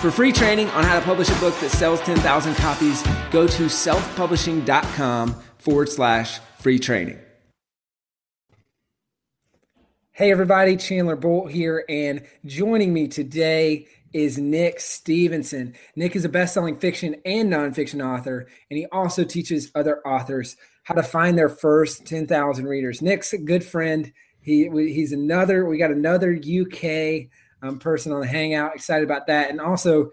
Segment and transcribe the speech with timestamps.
[0.00, 3.62] For free training on how to publish a book that sells 10,000 copies, go to
[3.64, 7.18] selfpublishing.com forward slash free training.
[10.12, 15.74] Hey, everybody, Chandler Bolt here, and joining me today is Nick Stephenson.
[15.96, 20.56] Nick is a best selling fiction and nonfiction author, and he also teaches other authors
[20.84, 23.00] how to find their first 10,000 readers.
[23.00, 24.12] Nick's a good friend.
[24.40, 27.28] He, he's another, we got another UK
[27.62, 28.74] um, person on the Hangout.
[28.74, 30.10] Excited about that, and also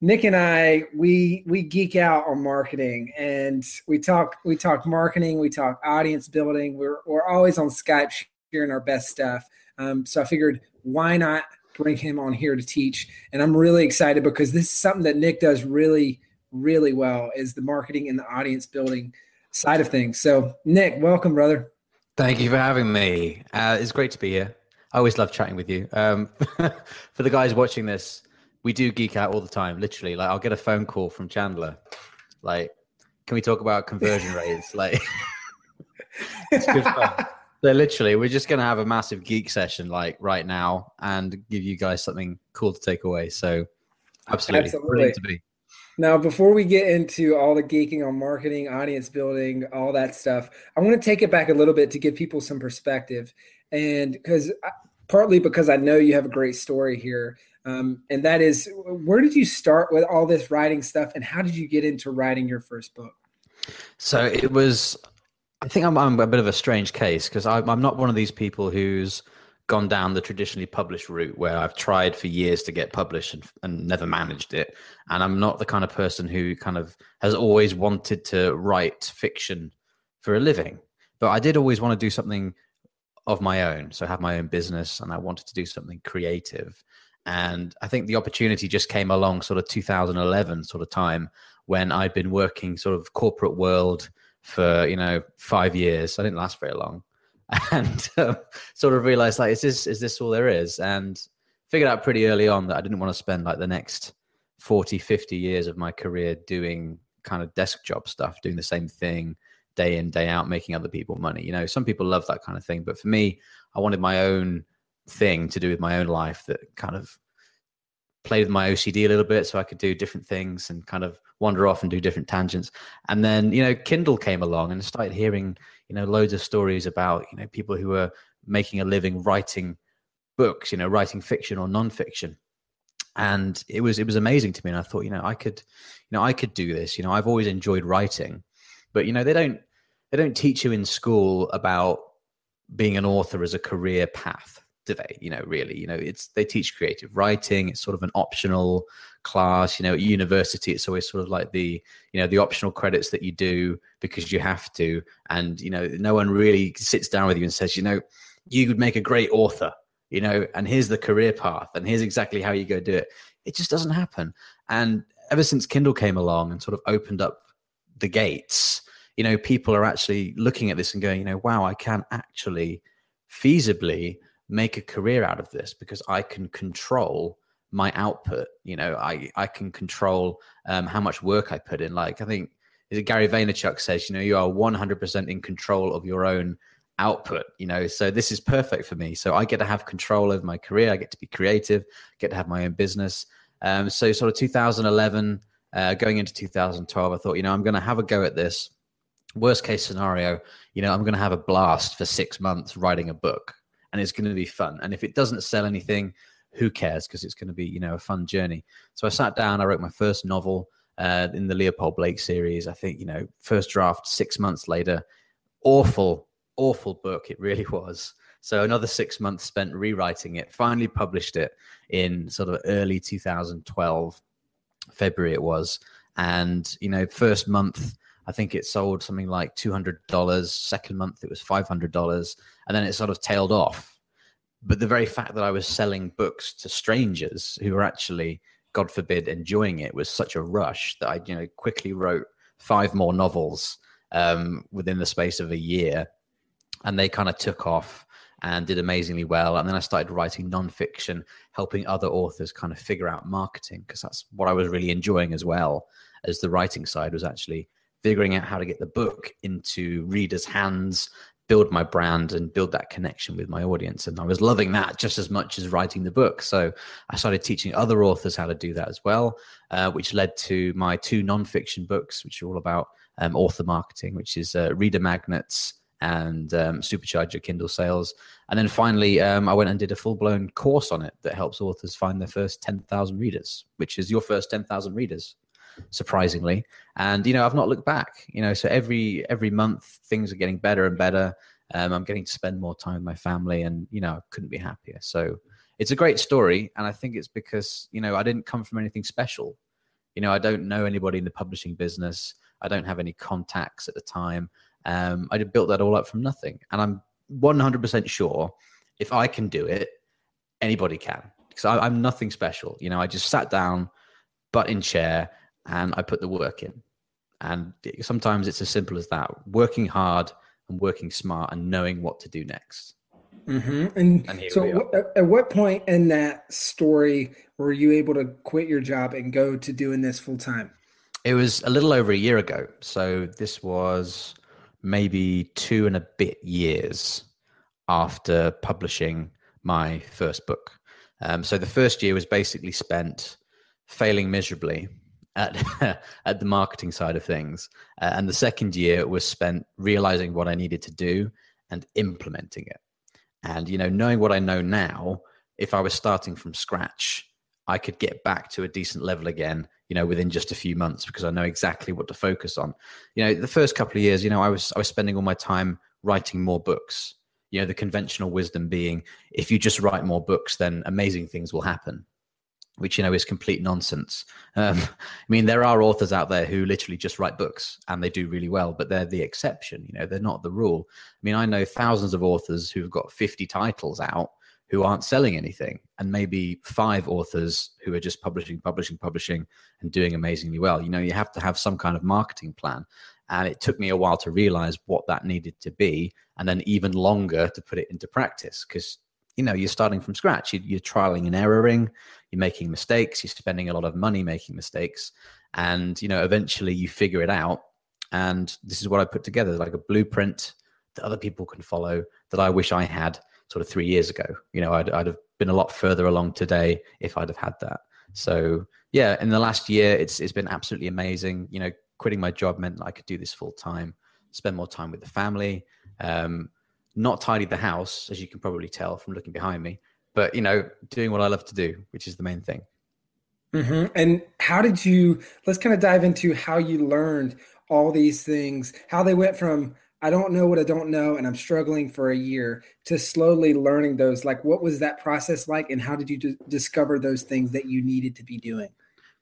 [0.00, 5.38] Nick and I we we geek out on marketing, and we talk we talk marketing,
[5.38, 6.76] we talk audience building.
[6.76, 8.12] We're we're always on Skype
[8.52, 9.44] sharing our best stuff.
[9.78, 11.44] Um, so I figured why not
[11.76, 15.16] bring him on here to teach, and I'm really excited because this is something that
[15.16, 16.20] Nick does really
[16.52, 19.14] really well is the marketing and the audience building
[19.50, 20.20] side of things.
[20.20, 21.72] So Nick, welcome, brother.
[22.16, 23.42] Thank you for having me.
[23.52, 24.56] Uh, it's great to be here.
[24.92, 25.88] I always love chatting with you.
[25.92, 26.28] Um,
[27.12, 28.22] for the guys watching this,
[28.62, 29.80] we do geek out all the time.
[29.80, 31.76] Literally, like I'll get a phone call from Chandler,
[32.42, 32.70] like,
[33.26, 35.00] "Can we talk about conversion rates?" Like,
[36.52, 37.26] it's good fun.
[37.62, 41.62] So literally, we're just gonna have a massive geek session like right now and give
[41.62, 43.28] you guys something cool to take away.
[43.28, 43.66] So,
[44.28, 44.88] absolutely, absolutely.
[44.88, 45.42] brilliant to be.
[45.98, 50.48] Now, before we get into all the geeking on marketing, audience building, all that stuff,
[50.76, 53.34] I want to take it back a little bit to give people some perspective
[53.72, 54.52] and because
[55.08, 58.68] partly because I know you have a great story here, um, and that is
[59.04, 62.10] where did you start with all this writing stuff, and how did you get into
[62.10, 63.12] writing your first book?
[63.98, 64.96] So it was.
[65.62, 68.14] I think I'm, I'm a bit of a strange case because I'm not one of
[68.14, 69.22] these people who's
[69.70, 73.44] gone down the traditionally published route where I've tried for years to get published and,
[73.62, 74.74] and, never managed it.
[75.08, 79.12] And I'm not the kind of person who kind of has always wanted to write
[79.14, 79.70] fiction
[80.22, 80.80] for a living.
[81.20, 82.52] But I did always want to do something
[83.32, 83.92] of my own.
[83.92, 86.82] So I have my own business and I wanted to do something creative.
[87.26, 91.30] And I think the opportunity just came along sort of 2011 sort of time
[91.66, 94.10] when I'd been working sort of corporate world
[94.42, 96.18] for, you know, five years.
[96.18, 97.02] I didn't last very long.
[97.72, 98.36] And um,
[98.74, 100.78] sort of realized like, is this, is this all there is?
[100.78, 101.20] And
[101.68, 104.12] figured out pretty early on that I didn't want to spend like the next
[104.58, 108.88] 40, 50 years of my career doing kind of desk job stuff, doing the same
[108.88, 109.36] thing,
[109.80, 111.66] day in day out making other people money you know?
[111.66, 113.40] Some people love that kind of thing but for me
[113.74, 114.64] i wanted my own
[115.08, 117.18] thing to do with my own life that kind of
[118.22, 121.04] played with my ocd a little bit so i could do different things and kind
[121.04, 122.70] of wander off and do different tangents.
[123.08, 125.56] And then you know kindle came along and started hearing
[125.88, 128.12] you know loads of stories about you know people who were
[128.46, 129.76] making a living writing
[130.36, 132.36] books you know writing fiction or nonfiction.
[133.16, 135.58] And it was it was amazing to me and i thought you know i could
[135.58, 137.12] you know i could do this you know?
[137.12, 138.44] I've always enjoyed writing
[138.92, 139.60] but you know, they don't
[140.10, 142.00] they don't teach you in school about
[142.74, 145.16] being an author as a career path do they?
[145.20, 148.84] You know really you know it's they teach creative writing it's sort of an optional
[149.22, 151.82] class you know at university it's always sort of like the
[152.12, 155.02] you know the optional credits that you do because you have to.
[155.28, 158.00] And you know no one really sits down with you and says you know
[158.48, 159.72] you would make a great author
[160.08, 163.08] you know and here's the career path and here's exactly how you go do it.
[163.44, 164.34] It just doesn't happen.
[164.68, 167.42] And ever since kindle came along and sort of opened up
[167.98, 168.82] the gates,
[169.20, 172.06] you know, people are actually looking at this and going, you know, wow, I can
[172.10, 172.80] actually
[173.30, 174.16] feasibly
[174.48, 177.36] make a career out of this because I can control
[177.70, 178.48] my output.
[178.64, 181.94] You know, I I can control um, how much work I put in.
[181.94, 182.48] Like I think
[183.04, 186.56] Gary Vaynerchuk says, you know, you are 100% in control of your own
[186.98, 187.44] output.
[187.58, 189.14] You know, so this is perfect for me.
[189.14, 190.90] So I get to have control over my career.
[190.90, 191.84] I get to be creative.
[192.18, 193.26] Get to have my own business.
[193.60, 195.42] Um, so sort of 2011
[195.74, 198.34] uh, going into 2012, I thought, you know, I'm going to have a go at
[198.34, 198.70] this.
[199.34, 200.40] Worst case scenario,
[200.74, 203.54] you know, I'm going to have a blast for six months writing a book
[203.92, 204.78] and it's going to be fun.
[204.82, 206.14] And if it doesn't sell anything,
[206.52, 207.06] who cares?
[207.06, 208.64] Because it's going to be, you know, a fun journey.
[208.94, 210.68] So I sat down, I wrote my first novel
[210.98, 212.66] uh, in the Leopold Blake series.
[212.66, 215.02] I think, you know, first draft six months later,
[215.62, 217.30] awful, awful book.
[217.30, 218.14] It really was.
[218.40, 221.52] So another six months spent rewriting it, finally published it
[221.90, 224.20] in sort of early 2012
[224.92, 225.78] February it was,
[226.16, 227.96] and you know, first month
[228.30, 230.52] I think it sold something like two hundred dollars.
[230.52, 232.36] Second month it was five hundred dollars,
[232.68, 233.98] and then it sort of tailed off.
[234.62, 238.40] But the very fact that I was selling books to strangers who were actually
[238.72, 242.24] God forbid, enjoying it was such a rush that I, you know, quickly wrote
[242.60, 243.78] five more novels
[244.12, 246.06] um, within the space of a year,
[246.84, 248.06] and they kind of took off
[248.42, 249.56] and did amazingly well.
[249.56, 254.02] And then I started writing nonfiction, helping other authors kind of figure out marketing because
[254.02, 255.88] that's what I was really enjoying as well
[256.22, 257.68] as the writing side was actually
[258.02, 261.10] figuring out how to get the book into readers' hands,
[261.48, 264.06] build my brand, and build that connection with my audience.
[264.06, 266.42] And I was loving that just as much as writing the book.
[266.42, 266.72] So
[267.10, 269.36] I started teaching other authors how to do that as well,
[269.70, 272.88] uh, which led to my two nonfiction books, which are all about
[273.18, 278.14] um, author marketing, which is uh, Reader Magnets and um, supercharge your Kindle sales.
[278.48, 281.34] And then finally, um, I went and did a full blown course on it that
[281.34, 285.36] helps authors find their first 10,000 readers, which is your first 10,000 readers
[285.90, 286.64] surprisingly.
[286.96, 288.26] And you know, I've not looked back.
[288.28, 291.34] You know, so every every month things are getting better and better.
[291.72, 294.50] Um, I'm getting to spend more time with my family, and you know, I couldn't
[294.50, 294.98] be happier.
[295.00, 295.36] So
[295.78, 298.78] it's a great story, and I think it's because you know I didn't come from
[298.78, 299.56] anything special.
[300.14, 302.34] You know, I don't know anybody in the publishing business.
[302.62, 304.50] I don't have any contacts at the time.
[304.84, 307.02] Um, I built that all up from nothing, and I'm
[307.40, 308.52] 100% sure
[308.98, 309.88] if I can do it,
[310.60, 311.22] anybody can.
[311.48, 312.76] Because I'm nothing special.
[312.80, 313.90] You know, I just sat down,
[314.52, 315.30] butt in chair,
[315.66, 316.82] and I put the work in.
[317.40, 317.72] And
[318.02, 320.30] sometimes it's as simple as that working hard
[320.68, 322.94] and working smart and knowing what to do next.
[323.46, 323.98] Mm-hmm.
[323.98, 328.80] And, and so, at what point in that story were you able to quit your
[328.80, 330.70] job and go to doing this full time?
[331.24, 332.66] It was a little over a year ago.
[332.80, 334.34] So, this was
[334.82, 337.24] maybe two and a bit years
[337.88, 339.30] after publishing
[339.62, 340.78] my first book.
[341.22, 343.38] Um, so, the first year was basically spent
[343.86, 344.88] failing miserably
[345.36, 345.56] at
[346.26, 347.68] at the marketing side of things,
[348.00, 351.30] uh, and the second year was spent realizing what I needed to do
[351.70, 352.80] and implementing it.
[353.42, 355.22] And you know, knowing what I know now,
[355.58, 357.28] if I was starting from scratch,
[357.66, 359.68] I could get back to a decent level again.
[359.88, 362.74] You know, within just a few months because I know exactly what to focus on.
[363.16, 365.22] You know, the first couple of years, you know, I was I was spending all
[365.22, 367.14] my time writing more books.
[367.50, 369.02] You know, the conventional wisdom being
[369.32, 372.04] if you just write more books, then amazing things will happen
[372.80, 374.24] which you know is complete nonsense.
[374.56, 374.88] Um, I
[375.28, 378.48] mean, there are authors out there who literally just write books and they do really
[378.48, 379.84] well, but they're the exception.
[379.86, 380.88] You know, they're not the rule.
[380.90, 384.30] I mean, I know thousands of authors who've got 50 titles out
[384.70, 389.44] who aren't selling anything, and maybe five authors who are just publishing, publishing, publishing,
[389.82, 390.80] and doing amazingly well.
[390.80, 392.86] You know, you have to have some kind of marketing plan.
[393.28, 396.62] And it took me a while to realize what that needed to be, and then
[396.66, 398.98] even longer to put it into practice because
[399.40, 400.52] you know you're starting from scratch.
[400.52, 401.88] You, are trialing and erroring.
[402.30, 403.24] You're making mistakes.
[403.24, 405.12] You're spending a lot of money making mistakes.
[405.54, 407.62] And you know eventually you figure it out.
[408.12, 410.52] And this is what i put together like a blueprint
[410.94, 414.26] that other people can follow that i wish i had sort of three years ago.
[414.52, 417.54] You know i'd, I'd have been a lot further along today if i'd have had
[417.62, 417.80] that.
[418.12, 421.48] So yeah in the last year it's it's been absolutely amazing.
[421.50, 423.94] You know quitting my job meant i could do this full time
[424.32, 425.64] spend more time with the family
[426.00, 426.48] um,
[426.96, 429.80] not tidy the house, as you can probably tell from looking behind me,
[430.14, 432.62] but you know, doing what I love to do, which is the main thing.
[433.54, 433.92] Mm-hmm.
[433.94, 435.20] And how did you?
[435.46, 437.36] Let's kind of dive into how you learned
[437.68, 441.26] all these things, how they went from I don't know what I don't know, and
[441.26, 444.24] I'm struggling for a year to slowly learning those.
[444.24, 447.66] Like, what was that process like, and how did you d- discover those things that
[447.66, 448.70] you needed to be doing?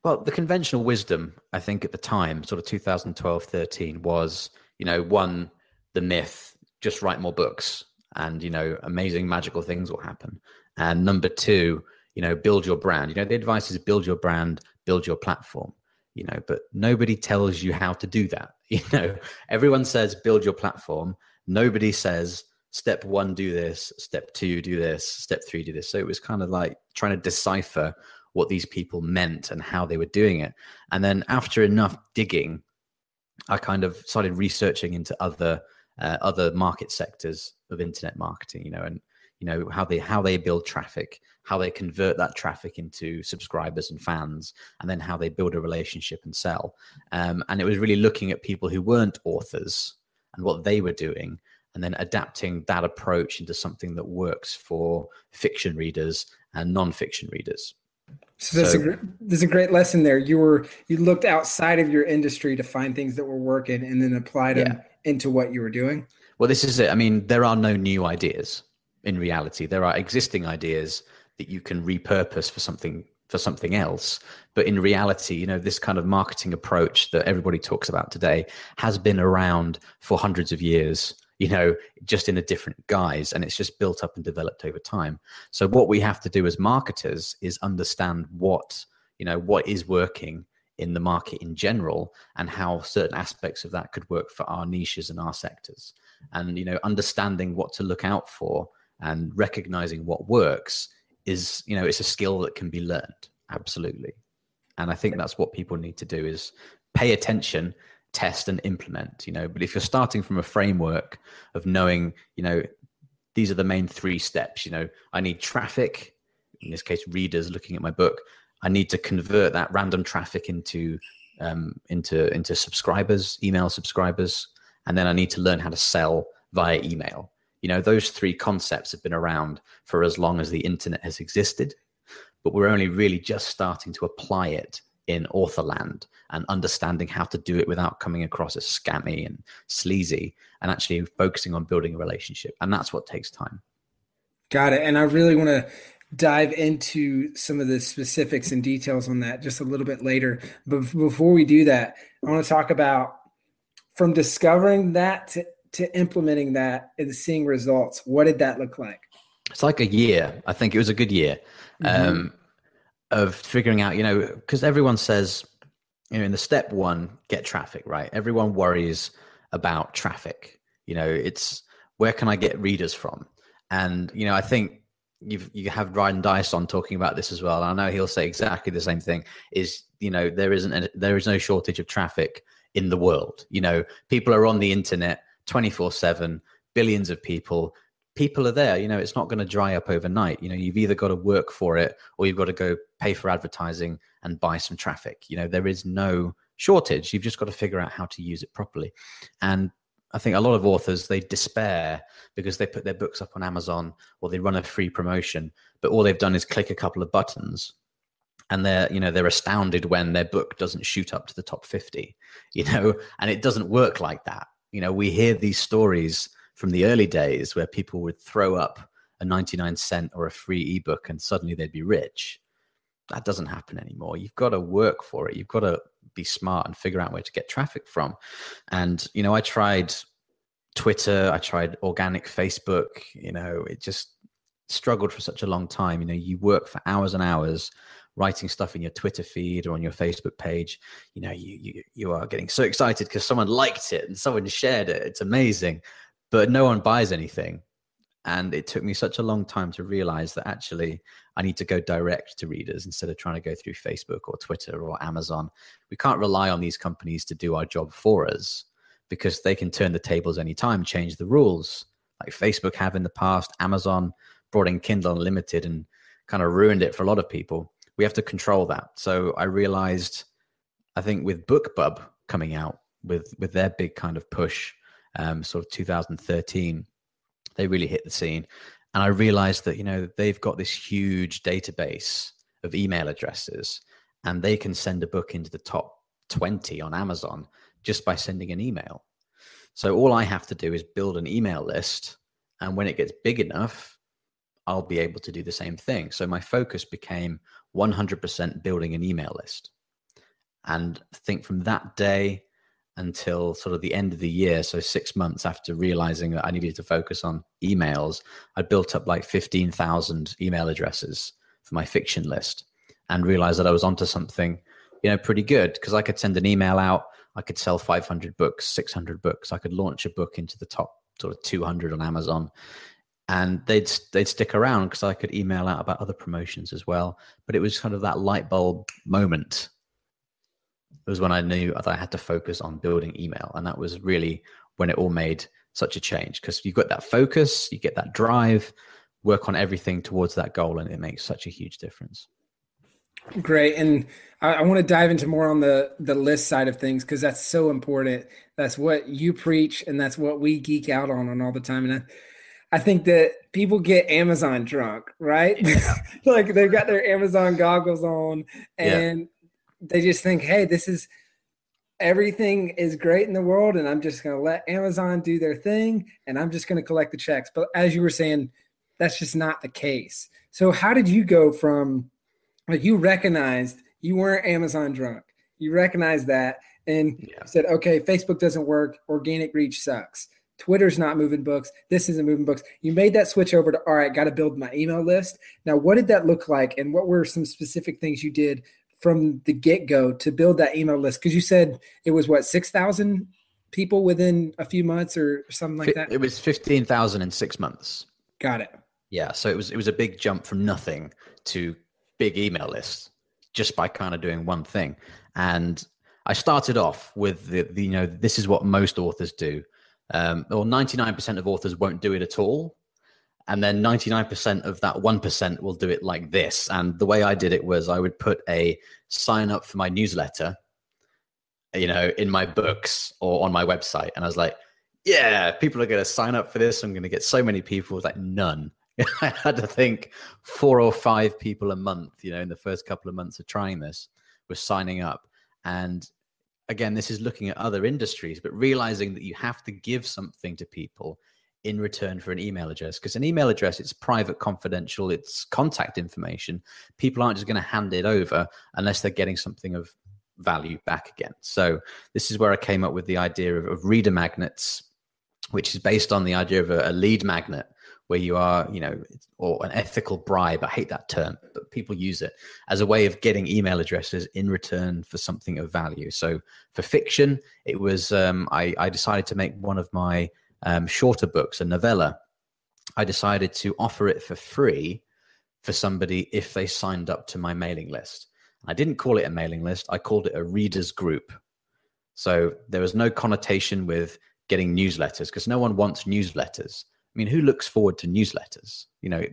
[0.05, 4.87] Well, the conventional wisdom, I think, at the time, sort of 2012, 13, was, you
[4.87, 5.51] know, one,
[5.95, 7.85] the myth just write more books
[8.17, 10.41] and you know amazing magical things will happen.
[10.77, 11.83] And number two
[12.15, 13.11] you know build your brand.
[13.11, 15.73] You know the advice is build your brand build your platform
[16.15, 19.17] you know but nobody tells you how to do that you know.
[19.49, 21.17] Everyone says build your platform.
[21.47, 25.91] Nobody says step one do this step two do this step three do this.
[25.91, 27.95] So it was kind of like trying to decipher
[28.35, 30.53] what these people meant and how they were doing it.
[30.93, 32.63] And then after enough digging
[33.49, 35.61] i kind of started researching into other
[36.01, 39.01] uh, other market sectors of internet marketing you know and
[39.41, 43.91] you know how they how they build traffic how they convert that traffic into subscribers
[43.91, 46.75] and fans and then how they build a relationship and sell.
[47.11, 49.95] Um, and it was really looking at people who weren't authors
[50.37, 51.39] and what they were doing
[51.75, 57.75] and then adapting that approach into something that works for fiction readers and non-fiction readers.
[58.37, 60.19] So there's, so, a, there's a great lesson there.
[60.19, 64.01] You were you looked outside of your industry to find things that were working, and
[64.01, 66.07] then applied them yeah into what you were doing?
[66.39, 66.91] Well, this is it.
[66.91, 68.63] I mean, there are no new ideas
[69.05, 69.67] in reality.
[69.67, 71.03] There are existing ideas
[71.39, 74.21] that you can repurpose for something for something else.
[74.55, 78.47] But in reality, you know, this kind of marketing approach that everybody talks about today
[78.79, 81.75] has been around for hundreds of years, you know,
[82.05, 83.35] just in a different guise.
[83.35, 85.21] And it's just built up and developed over time.
[85.51, 88.87] So what we have to do as marketers is understand what
[89.19, 90.45] you know, what is working
[90.79, 94.65] in the market in general and how certain aspects of that could work for our
[94.65, 95.95] niches and our sectors.
[96.33, 98.69] And, you know, understanding what to look out for
[99.01, 100.89] and recognizing what works
[101.27, 103.29] is, you know, it's a skill that can be learned.
[103.51, 104.13] Absolutely.
[104.79, 106.53] And I think that's what people need to do is
[106.95, 107.75] pay attention
[108.13, 111.19] test and implement you know but if you're starting from a framework
[111.55, 112.63] of knowing you know
[113.35, 116.15] these are the main three steps you know i need traffic
[116.63, 118.23] in this case readers looking at my book
[118.63, 120.99] i need to convert that random traffic into
[121.41, 124.49] um, into into subscribers email subscribers
[124.87, 127.31] and then i need to learn how to sell via email.
[127.61, 131.21] You know those three concepts have been around for as long as the internet has
[131.21, 131.75] existed
[132.45, 137.39] but we're only really just starting to apply it in authorland and understanding how to
[137.39, 141.99] do it without coming across as scammy and sleazy and actually focusing on building a
[141.99, 142.55] relationship.
[142.61, 143.63] And that's what takes time.
[144.51, 144.83] Got it.
[144.83, 145.69] And i really want to
[146.17, 150.41] dive into some of the specifics and details on that just a little bit later
[150.67, 151.97] but before we do that
[152.27, 153.17] i want to talk about
[153.95, 159.03] from discovering that to, to implementing that and seeing results what did that look like
[159.51, 161.39] it's like a year i think it was a good year
[161.83, 162.09] mm-hmm.
[162.09, 162.33] um,
[163.11, 165.45] of figuring out, you know, because everyone says,
[166.11, 168.11] you know, in the step one, get traffic, right?
[168.13, 169.11] Everyone worries
[169.53, 170.61] about traffic.
[170.87, 171.63] You know, it's
[171.97, 173.27] where can I get readers from?
[173.71, 174.81] And, you know, I think
[175.21, 177.63] you've you have Ryan Dyson talking about this as well.
[177.63, 179.25] I know he'll say exactly the same thing.
[179.53, 182.45] Is you know there isn't a, there is no shortage of traffic
[182.75, 183.47] in the world.
[183.51, 186.41] You know, people are on the internet twenty four seven,
[186.75, 187.75] billions of people
[188.19, 188.77] people are there.
[188.77, 190.43] You know, it's not going to dry up overnight.
[190.43, 193.15] You know, you've either got to work for it or you've got to go pay
[193.15, 195.27] for advertising and buy some traffic.
[195.29, 197.15] You know, there is no shortage.
[197.15, 198.93] You've just got to figure out how to use it properly.
[199.41, 199.71] And
[200.13, 202.03] I think a lot of authors they despair
[202.35, 205.91] because they put their books up on Amazon or they run a free promotion, but
[205.91, 207.73] all they've done is click a couple of buttons
[208.51, 211.67] and they're you know they're astounded when their book doesn't shoot up to the top
[211.67, 212.17] 50
[212.55, 216.71] you know and it doesn't work like that you know we hear these stories from
[216.71, 221.09] the early days where people would throw up a 99 cent or a free ebook
[221.09, 222.41] and suddenly they'd be rich.
[223.11, 224.17] That doesn't happen anymore.
[224.17, 225.37] You've got to work for it.
[225.37, 225.81] You've got to
[226.15, 228.15] be smart and figure out where to get traffic from.
[228.71, 229.95] And, you know, I tried
[230.75, 234.11] Twitter, I tried organic Facebook, you know, it just
[234.69, 236.01] struggled for such a long time.
[236.01, 237.71] You know, you work for hours and hours
[238.17, 240.81] writing stuff in your Twitter feed or on your Facebook page,
[241.15, 244.45] you know, you you, you are getting so excited because someone liked it and someone
[244.47, 245.03] shared it.
[245.03, 245.83] It's amazing
[246.31, 247.63] but no one buys anything.
[248.25, 251.01] And it took me such a long time to realize that actually
[251.37, 254.37] I need to go direct to readers instead of trying to go through Facebook or
[254.37, 255.51] Twitter or Amazon.
[255.91, 258.65] We can't rely on these companies to do our job for us
[259.09, 261.87] because they can turn the tables anytime, change the rules,
[262.21, 263.53] like Facebook have in the past.
[263.61, 264.13] Amazon
[264.51, 265.87] brought in Kindle Unlimited and
[266.27, 267.73] kind of ruined it for a lot of people.
[267.97, 268.91] We have to control that.
[268.97, 270.25] So I realized,
[270.97, 274.73] I think with BookBub coming out with with their big kind of push
[275.19, 276.87] um, sort of 2013,
[277.59, 278.47] they really hit the scene.
[278.95, 282.31] And I realized that, you know, they've got this huge database
[282.65, 283.83] of email addresses
[284.25, 285.99] and they can send a book into the top
[286.31, 287.47] 20 on Amazon
[287.83, 289.05] just by sending an email.
[289.75, 292.17] So all I have to do is build an email list.
[292.61, 293.99] And when it gets big enough,
[294.67, 296.11] I'll be able to do the same thing.
[296.11, 297.41] So my focus became
[297.77, 299.71] 100% building an email list.
[300.65, 302.43] And I think from that day,
[302.99, 304.63] until sort of the end of the year.
[304.63, 308.23] So six months after realizing that I needed to focus on emails,
[308.57, 312.65] I built up like 15,000 email addresses for my fiction list
[313.09, 314.61] and realized that I was onto something,
[315.03, 317.05] you know, pretty good because I could send an email out.
[317.37, 319.53] I could sell 500 books, 600 books.
[319.53, 322.51] I could launch a book into the top sort of 200 on Amazon
[323.29, 327.19] and they'd they'd stick around because I could email out about other promotions as well.
[327.47, 329.69] But it was kind of that light bulb moment
[331.09, 333.51] was when I knew that I had to focus on building email.
[333.55, 334.43] And that was really
[334.77, 338.13] when it all made such a change because you've got that focus, you get that
[338.13, 338.73] drive,
[339.23, 342.29] work on everything towards that goal, and it makes such a huge difference.
[343.43, 344.07] Great, and
[344.41, 347.21] I, I want to dive into more on the the list side of things because
[347.21, 348.27] that's so important.
[348.57, 351.85] That's what you preach, and that's what we geek out on on all the time.
[351.91, 355.57] And I, I think that people get Amazon drunk, right?
[355.61, 355.95] Yeah.
[356.25, 358.45] like they've got their Amazon goggles on,
[358.79, 359.25] and yeah
[359.81, 361.09] they just think, hey, this is
[362.01, 365.57] everything is great in the world, and I'm just going to let Amazon do their
[365.57, 367.51] thing, and I'm just going to collect the checks.
[367.55, 368.51] But as you were saying,
[368.99, 370.29] that's just not the case.
[370.51, 372.11] So, how did you go from
[372.69, 375.25] like you recognized you weren't Amazon drunk?
[375.59, 377.45] You recognized that and yeah.
[377.45, 380.29] said, okay, Facebook doesn't work, organic reach sucks.
[380.59, 381.71] Twitter's not moving books.
[381.91, 382.63] This isn't moving books.
[382.81, 385.39] You made that switch over to all right, got to build my email list.
[385.65, 388.63] Now, what did that look like, and what were some specific things you did
[389.01, 391.21] from the get go to build that email list?
[391.21, 393.29] Because you said it was what six thousand
[393.71, 396.13] people within a few months or something like that.
[396.13, 398.07] It was fifteen thousand in six months.
[398.39, 398.71] Got it.
[399.11, 401.13] Yeah, so it was it was a big jump from nothing
[401.47, 401.75] to
[402.19, 403.11] big email lists
[403.55, 404.97] just by kind of doing one thing.
[405.35, 405.85] And
[406.27, 409.63] I started off with the, the you know this is what most authors do.
[410.15, 412.78] Um, or 99% of authors won't do it at all
[413.49, 416.69] and then 99% of that 1% will do it like this.
[416.71, 418.79] And the way i did it was i would put a
[419.09, 420.55] sign up for my newsletter
[421.75, 424.11] you know in my books or on my website.
[424.15, 424.55] And i was like
[425.05, 426.83] yeah people are going to sign up for this.
[426.83, 428.01] I'm going to get so many people.
[428.05, 428.71] Like none.
[429.23, 430.11] I had to think
[430.43, 433.47] four or five people a month you know in the first couple of months of
[433.47, 434.09] trying this
[434.49, 435.27] were signing up.
[435.65, 436.09] And
[436.69, 440.55] again this is looking at other industries but realizing that you have to give something
[440.57, 441.19] to people
[441.69, 445.99] in return for an email address because an email address it's private confidential it's contact
[445.99, 446.63] information
[446.97, 449.91] people aren't just going to hand it over unless they're getting something of
[450.39, 451.79] value back again so
[452.15, 454.85] this is where i came up with the idea of, of reader magnets
[455.51, 457.67] which is based on the idea of a, a lead magnet
[458.09, 459.01] where you are, you know,
[459.37, 460.65] or an ethical bribe.
[460.65, 462.33] I hate that term, but people use it
[462.69, 466.11] as a way of getting email addresses in return for something of value.
[466.11, 466.41] So
[466.73, 470.31] for fiction, it was um, I, I decided to make one of my
[470.63, 472.19] um, shorter books, a novella,
[472.97, 475.03] I decided to offer it for free
[475.63, 478.27] for somebody if they signed up to my mailing list.
[478.67, 481.33] I didn't call it a mailing list, I called it a readers group.
[482.15, 486.85] So there was no connotation with getting newsletters because no one wants newsletters.
[486.85, 488.87] I mean, who looks forward to newsletters?
[489.03, 489.25] You know,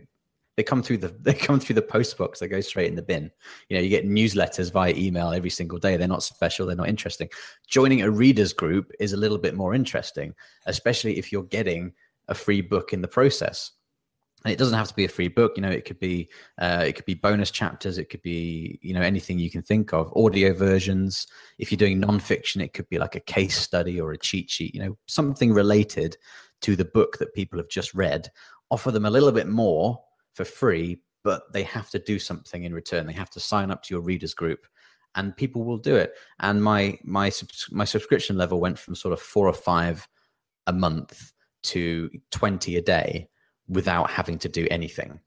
[0.56, 3.02] they come through the they come through the post box they go straight in the
[3.02, 3.30] bin.
[3.68, 5.96] You know you get newsletters via email every single day.
[5.96, 7.28] They're not special they're not interesting.
[7.68, 10.34] Joining a readers group is a little bit more interesting
[10.66, 11.92] especially if you're getting
[12.28, 13.72] a free book in the process.
[14.44, 16.28] And it doesn't have to be a free book you know it could be
[16.60, 19.92] uh, it could be bonus chapters it could be you know anything you can think
[19.92, 20.12] of.
[20.16, 21.26] Audio versions
[21.58, 24.74] if you're doing nonfiction it could be like a case study or a cheat sheet
[24.74, 26.16] you know something related
[26.62, 28.30] to the book that people have just read.
[28.70, 30.00] Offer them a little bit more
[30.36, 33.06] for free, but they have to do something in return.
[33.06, 34.66] They have to sign up to your readers group,
[35.14, 36.12] and people will do it.
[36.40, 37.32] And my my
[37.70, 40.06] my subscription level went from sort of four or five
[40.66, 41.32] a month
[41.64, 43.28] to twenty a day
[43.68, 45.18] without having to do anything.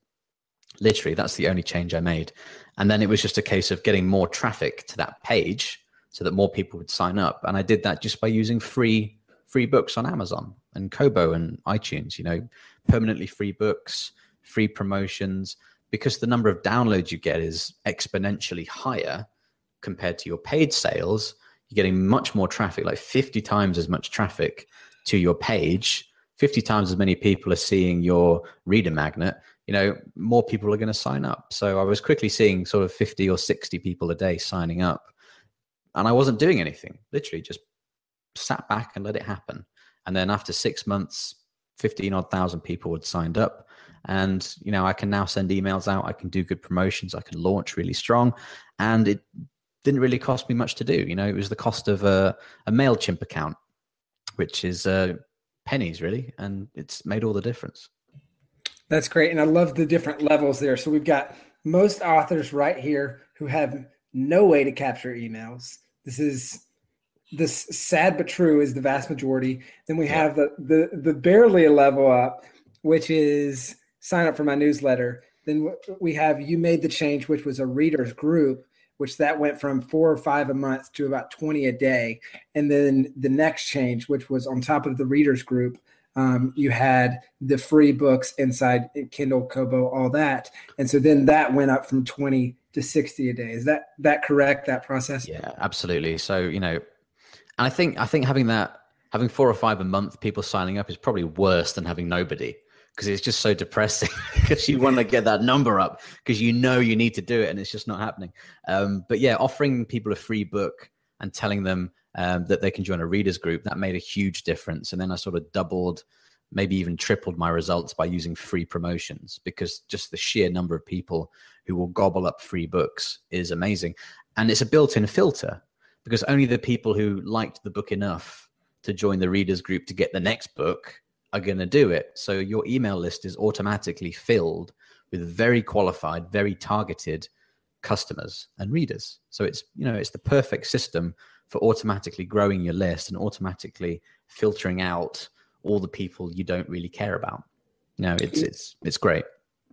[0.80, 2.32] Literally, that's the only change I made.
[2.78, 6.24] And then it was just a case of getting more traffic to that page so
[6.24, 7.42] that more people would sign up.
[7.44, 11.60] And I did that just by using free free books on Amazon and Kobo and
[11.66, 12.48] iTunes, you know,
[12.88, 14.12] permanently free books,
[14.50, 15.58] free promotions,
[15.92, 19.26] because the number of downloads you get is exponentially higher
[19.82, 21.36] compared to your paid sales,
[21.70, 24.68] you're getting much more traffic, like 50 times as much traffic
[25.06, 26.10] to your page.
[26.38, 29.36] 50 times as many people are seeing your reader magnet,
[29.68, 31.52] you know, more people are going to sign up.
[31.52, 35.04] So I was quickly seeing sort of 50 or 60 people a day signing up.
[35.96, 37.60] And I wasn't doing anything, literally just
[38.36, 39.66] sat back and let it happen.
[40.06, 41.36] And then after six months,
[41.78, 43.68] 15 odd thousand people had signed up
[44.06, 46.06] and you know i can now send emails out.
[46.06, 47.14] I can do good promotions.
[47.14, 48.34] I can launch really strong.
[48.80, 49.22] And it
[49.84, 51.06] didn't really cost me much to do.
[51.08, 53.58] You know it was the cost of a, a mailchimp account
[54.36, 55.16] which is uh,
[55.66, 56.34] pennies really.
[56.38, 57.90] And it's made all the difference.
[58.88, 59.32] That's great.
[59.32, 60.78] And i love the different levels there.
[60.78, 65.78] So we've got most authors right here who have no way to capture emails.
[66.06, 66.66] This is
[67.32, 69.62] this sad but true is the vast majority.
[69.88, 72.46] Then we have the the the barely a level up
[72.82, 73.76] which is
[74.10, 75.24] sign up for my newsletter.
[75.46, 78.66] Then we have you made the change, which was a readers group,
[78.98, 82.20] which that went from four or five a month to about 20 a day.
[82.56, 85.78] And then the next change, which was on top of the readers group,
[86.16, 90.50] um, you had the free books inside Kindle, Kobo, all that.
[90.78, 93.52] And so then that went up from 20 to 60 a day.
[93.52, 94.66] Is that that correct?
[94.66, 95.28] That process?
[95.28, 96.18] Yeah, absolutely.
[96.18, 99.84] So, you know, and I think I think having that having four or five a
[99.84, 102.56] month people signing up is probably worse than having nobody
[103.00, 106.52] because it's just so depressing because you want to get that number up because you
[106.52, 108.34] know you need to do it and it's just not happening.
[108.68, 112.84] Um, but yeah, offering people a free book and telling them um, that they can
[112.84, 114.92] join a readers group that made a huge difference.
[114.92, 116.04] And then I sort of doubled,
[116.52, 120.86] maybe even tripled my results by using free promotions because just the sheer number of
[120.86, 121.32] people
[121.68, 123.96] who will gobble up free books is amazing.
[124.36, 125.62] And it's a built in filter
[126.04, 128.50] because only the people who liked the book enough
[128.84, 131.02] to join the readers group to get the next book
[131.34, 132.12] are going to do it.
[132.16, 134.74] So your email list is automatically filled
[135.12, 137.28] with very qualified, very targeted
[137.82, 139.20] customers and readers.
[139.30, 141.16] So it's, you know, it's the perfect system
[141.48, 145.28] for automatically growing your list and automatically filtering out
[145.64, 147.44] all the people you don't really care about.
[147.98, 149.26] No, it's it's it's great.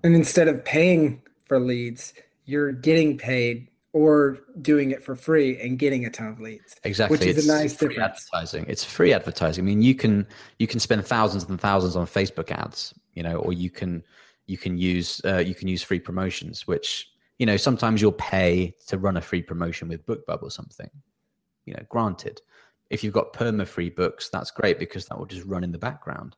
[0.02, 2.12] And instead of paying for leads,
[2.44, 6.76] you're getting paid or doing it for free and getting a ton of leads.
[6.84, 8.28] Exactly, which is it's a nice free difference.
[8.30, 8.66] advertising.
[8.68, 9.64] It's free advertising.
[9.64, 10.26] I mean, you can
[10.58, 14.04] you can spend thousands and thousands on Facebook ads, you know, or you can
[14.44, 18.74] you can use uh, you can use free promotions, which you know sometimes you'll pay
[18.86, 20.90] to run a free promotion with BookBub or something.
[21.64, 22.42] You know, granted,
[22.90, 25.78] if you've got perma free books, that's great because that will just run in the
[25.78, 26.36] background.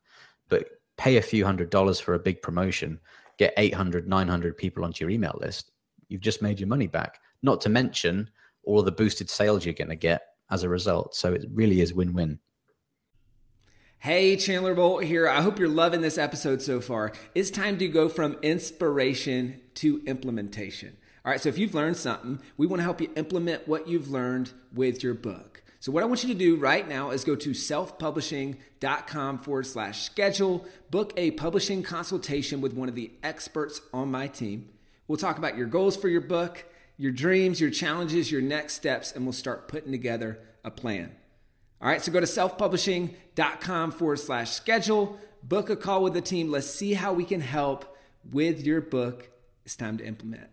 [0.49, 3.01] But pay a few hundred dollars for a big promotion,
[3.37, 5.73] get 800, 900 people onto your email list.
[6.09, 8.31] You've just made your money back not to mention
[8.65, 11.15] all of the boosted sales you're going to get as a result.
[11.15, 12.39] So it really is win win.
[14.01, 15.29] Hey, Chandler Bolt here.
[15.29, 17.13] I hope you're loving this episode so far.
[17.35, 20.97] It's time to go from inspiration to implementation.
[21.25, 24.09] All right, so if you've learned something, we want to help you implement what you've
[24.09, 25.63] learned with your book.
[25.81, 30.03] So, what I want you to do right now is go to selfpublishing.com forward slash
[30.03, 34.69] schedule, book a publishing consultation with one of the experts on my team.
[35.09, 36.65] We'll talk about your goals for your book
[36.99, 41.13] your dreams, your challenges, your next steps, and we'll start putting together a plan.
[41.81, 46.51] All right, so go to selfpublishing.com forward slash schedule, book a call with the team.
[46.51, 47.97] Let's see how we can help
[48.31, 49.31] with your book.
[49.65, 50.51] It's time to implement.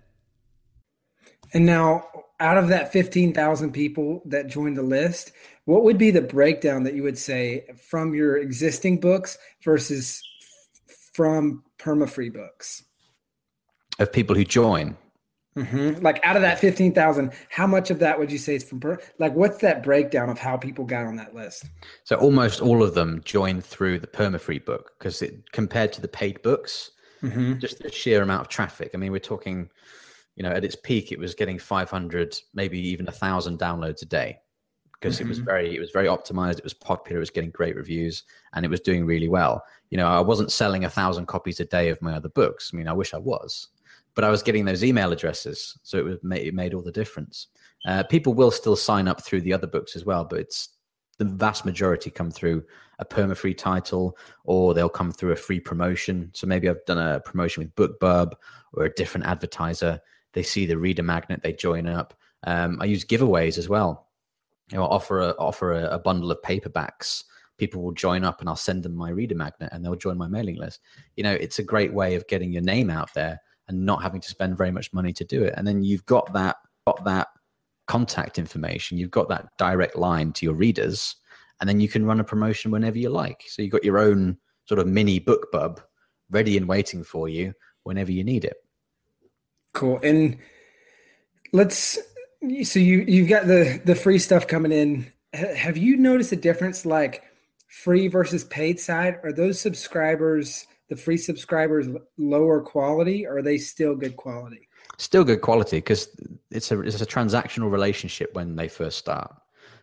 [1.52, 2.08] And now,
[2.40, 5.32] out of that 15,000 people that joined the list,
[5.66, 10.22] what would be the breakdown that you would say from your existing books versus
[11.14, 12.84] from perma-free books?
[13.98, 14.98] Of people who join?
[15.58, 16.04] Mm-hmm.
[16.04, 18.82] Like out of that fifteen thousand, how much of that would you say is from
[18.82, 21.66] per- like what's that breakdown of how people got on that list?
[22.04, 26.10] So almost all of them joined through the perma-free book because it compared to the
[26.10, 26.92] paid books,
[27.24, 27.60] mm-hmm.
[27.60, 28.92] just the sheer amount of traffic.
[28.94, 29.70] I mean, we're talking,
[30.36, 34.02] you know, at its peak, it was getting five hundred, maybe even a thousand downloads
[34.02, 34.40] a day
[34.92, 35.26] because mm-hmm.
[35.26, 35.46] it was mm-hmm.
[35.46, 36.58] very, it was very optimized.
[36.58, 37.20] It was popular.
[37.20, 39.64] It was getting great reviews, and it was doing really well.
[39.90, 42.72] You know, I wasn't selling a thousand copies a day of my other books.
[42.74, 43.70] I mean, I wish I was
[44.16, 47.48] but I was getting those email addresses, so it was it made all the difference.
[47.86, 50.70] Uh, people will still sign up through the other books as well, but it's
[51.18, 52.64] the vast majority come through
[53.00, 56.32] a perma free title or they'll come through a free promotion.
[56.34, 58.34] So maybe I've done a promotion with BookBub
[58.74, 60.00] or a different advertiser.
[60.34, 62.14] They see the reader magnet, they join up.
[62.44, 64.08] Um, I use giveaways as well.
[64.72, 67.24] You know, I'll offer a, offer a, a bundle of paperbacks
[67.58, 70.28] people will join up and I'll send them my reader magnet and they'll join my
[70.28, 70.82] mailing list.
[71.16, 74.22] You know, it's a great way of getting your name out there and not having
[74.22, 75.54] to spend very much money to do it.
[75.58, 77.28] And then you've got that got that
[77.88, 81.16] contact information, you've got that direct line to your readers,
[81.60, 83.44] and then you can run a promotion whenever you like.
[83.48, 85.80] So you've got your own sort of mini BookBub
[86.30, 88.58] ready and waiting for you whenever you need it.
[89.74, 90.00] Cool.
[90.04, 90.38] And
[91.54, 91.98] let's
[92.64, 95.12] so you you've got the the free stuff coming in.
[95.34, 97.24] Have you noticed a difference like
[97.68, 99.20] free versus paid side?
[99.24, 104.68] Are those subscribers the free subscribers lower quality or are they still good quality?
[104.98, 106.10] Still good quality because
[106.52, 109.34] it's a it's a transactional relationship when they first start.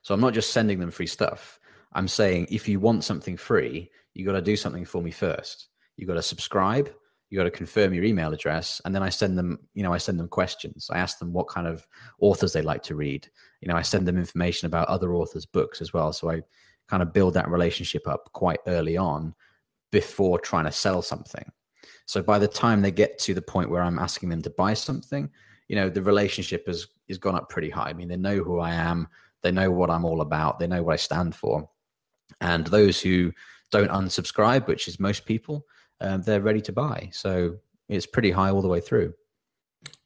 [0.02, 1.58] So i'm not just sending them free stuff.
[1.92, 5.68] I'm saying if you want something free you got to do something for me first.
[5.96, 6.90] You got to subscribe
[7.32, 9.96] you got to confirm your email address and then i send them you know i
[9.96, 10.90] send them questions.
[10.92, 11.86] I ask them what kind of
[12.20, 13.26] authors they like to read.
[13.62, 16.12] You know i send them information about other authors books as well.
[16.12, 16.42] So i
[16.88, 19.34] kind of build that relationship up quite early on
[19.92, 21.44] before trying to sell something.
[22.06, 24.74] So by the time they get to the point where I'm asking them to buy
[24.74, 25.30] something,
[25.68, 27.90] you know, the relationship has has gone up pretty high.
[27.90, 29.06] I mean, they know who I am,
[29.42, 31.68] they know what I'm all about, they know what I stand for.
[32.40, 33.32] And those who
[33.70, 35.66] don't unsubscribe, which is most people,
[36.00, 37.10] um, they're ready to buy.
[37.12, 37.56] So
[37.88, 39.14] it's pretty high all the way through.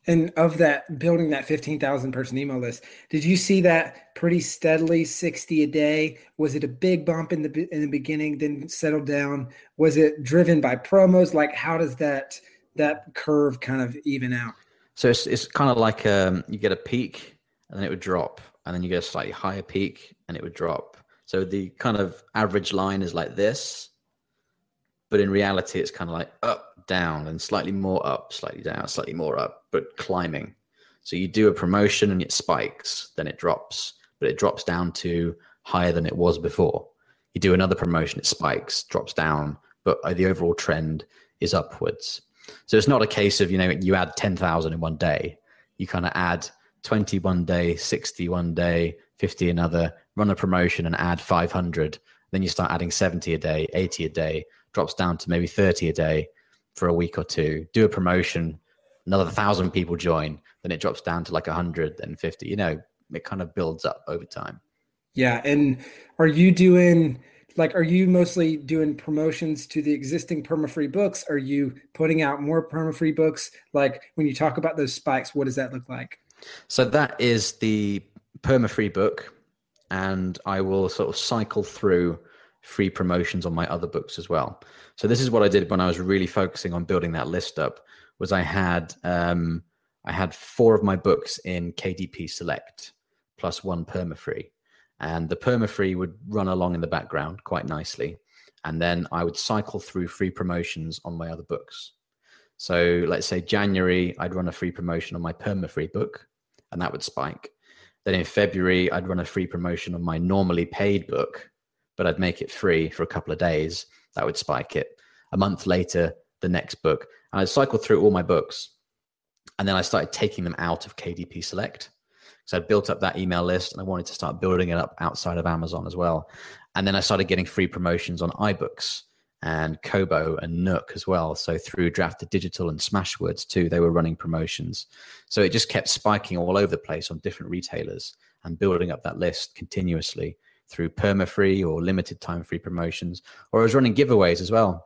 [0.09, 5.05] And of that, building that 15,000 person email list, did you see that pretty steadily,
[5.05, 6.19] 60 a day?
[6.39, 9.49] Was it a big bump in the in the beginning, then settled down?
[9.77, 11.35] Was it driven by promos?
[11.35, 12.41] Like, how does that
[12.77, 14.55] that curve kind of even out?
[14.95, 17.37] So it's it's kind of like um, you get a peak
[17.69, 20.43] and then it would drop, and then you get a slightly higher peak and it
[20.43, 20.97] would drop.
[21.25, 23.91] So the kind of average line is like this,
[25.11, 28.87] but in reality, it's kind of like up down and slightly more up, slightly down,
[28.89, 30.55] slightly more up, but climbing.
[31.03, 34.93] So you do a promotion and it spikes, then it drops, but it drops down
[34.93, 36.89] to higher than it was before.
[37.35, 41.05] You do another promotion, it spikes, drops down, but the overall trend
[41.41, 42.23] is upwards.
[42.67, 45.39] So it's not a case of, you know, you add 10,000 in one day.
[45.77, 46.49] You kind of add
[46.83, 51.99] 20 one day, 60 one day, 50 another, run a promotion and add 500.
[52.31, 55.89] Then you start adding 70 a day, 80 a day, drops down to maybe 30
[55.89, 56.29] a day,
[56.77, 58.61] for a week or two, do a promotion,
[59.07, 62.49] another thousand people join, then it drops down to like 150.
[62.49, 62.81] You know,
[63.13, 64.61] it kind of builds up over time.
[65.15, 65.41] Yeah.
[65.45, 65.79] And
[66.19, 67.23] are you doing
[67.57, 72.43] like are you mostly doing promotions to the existing perma-free books are you putting out
[72.43, 76.19] more perma-free books like when you talk about those spikes what does that look like
[76.69, 78.03] So that is the
[78.43, 79.33] perma free book,
[79.91, 82.19] and I will sort of cycle through
[82.63, 84.61] free promotions on my other books as well.
[84.97, 87.59] So this is what I did when I was really focusing on building that list
[87.59, 87.86] up.
[88.19, 89.63] Was I had um,
[90.05, 92.93] I had four of my books in KDP Select
[93.39, 94.51] plus one perma free,
[95.01, 98.17] and the perma free would run along in the background quite nicely,
[98.65, 101.93] and then I would cycle through free promotions on my other books.
[102.57, 106.27] So let's say January, I'd run a free promotion on my perma free book,
[106.73, 107.51] and that would spike.
[108.05, 111.51] Then in February, I'd run a free promotion on my normally paid book,
[111.97, 113.87] but I'd make it free for a couple of days.
[114.15, 114.89] That would spike it.
[115.33, 117.07] A month later, the next book.
[117.33, 118.71] And I cycled through all my books.
[119.59, 121.91] And then I started taking them out of KDP Select.
[122.45, 124.95] So I built up that email list and I wanted to start building it up
[125.01, 126.29] outside of Amazon as well.
[126.75, 129.03] And then I started getting free promotions on iBooks
[129.43, 131.35] and Kobo and Nook as well.
[131.35, 134.87] So through Draft2Digital and Smashwords too, they were running promotions.
[135.29, 139.03] So it just kept spiking all over the place on different retailers and building up
[139.03, 140.37] that list continuously
[140.69, 143.23] through perma-free or limited time free promotions.
[143.53, 144.86] Or I was running giveaways as well,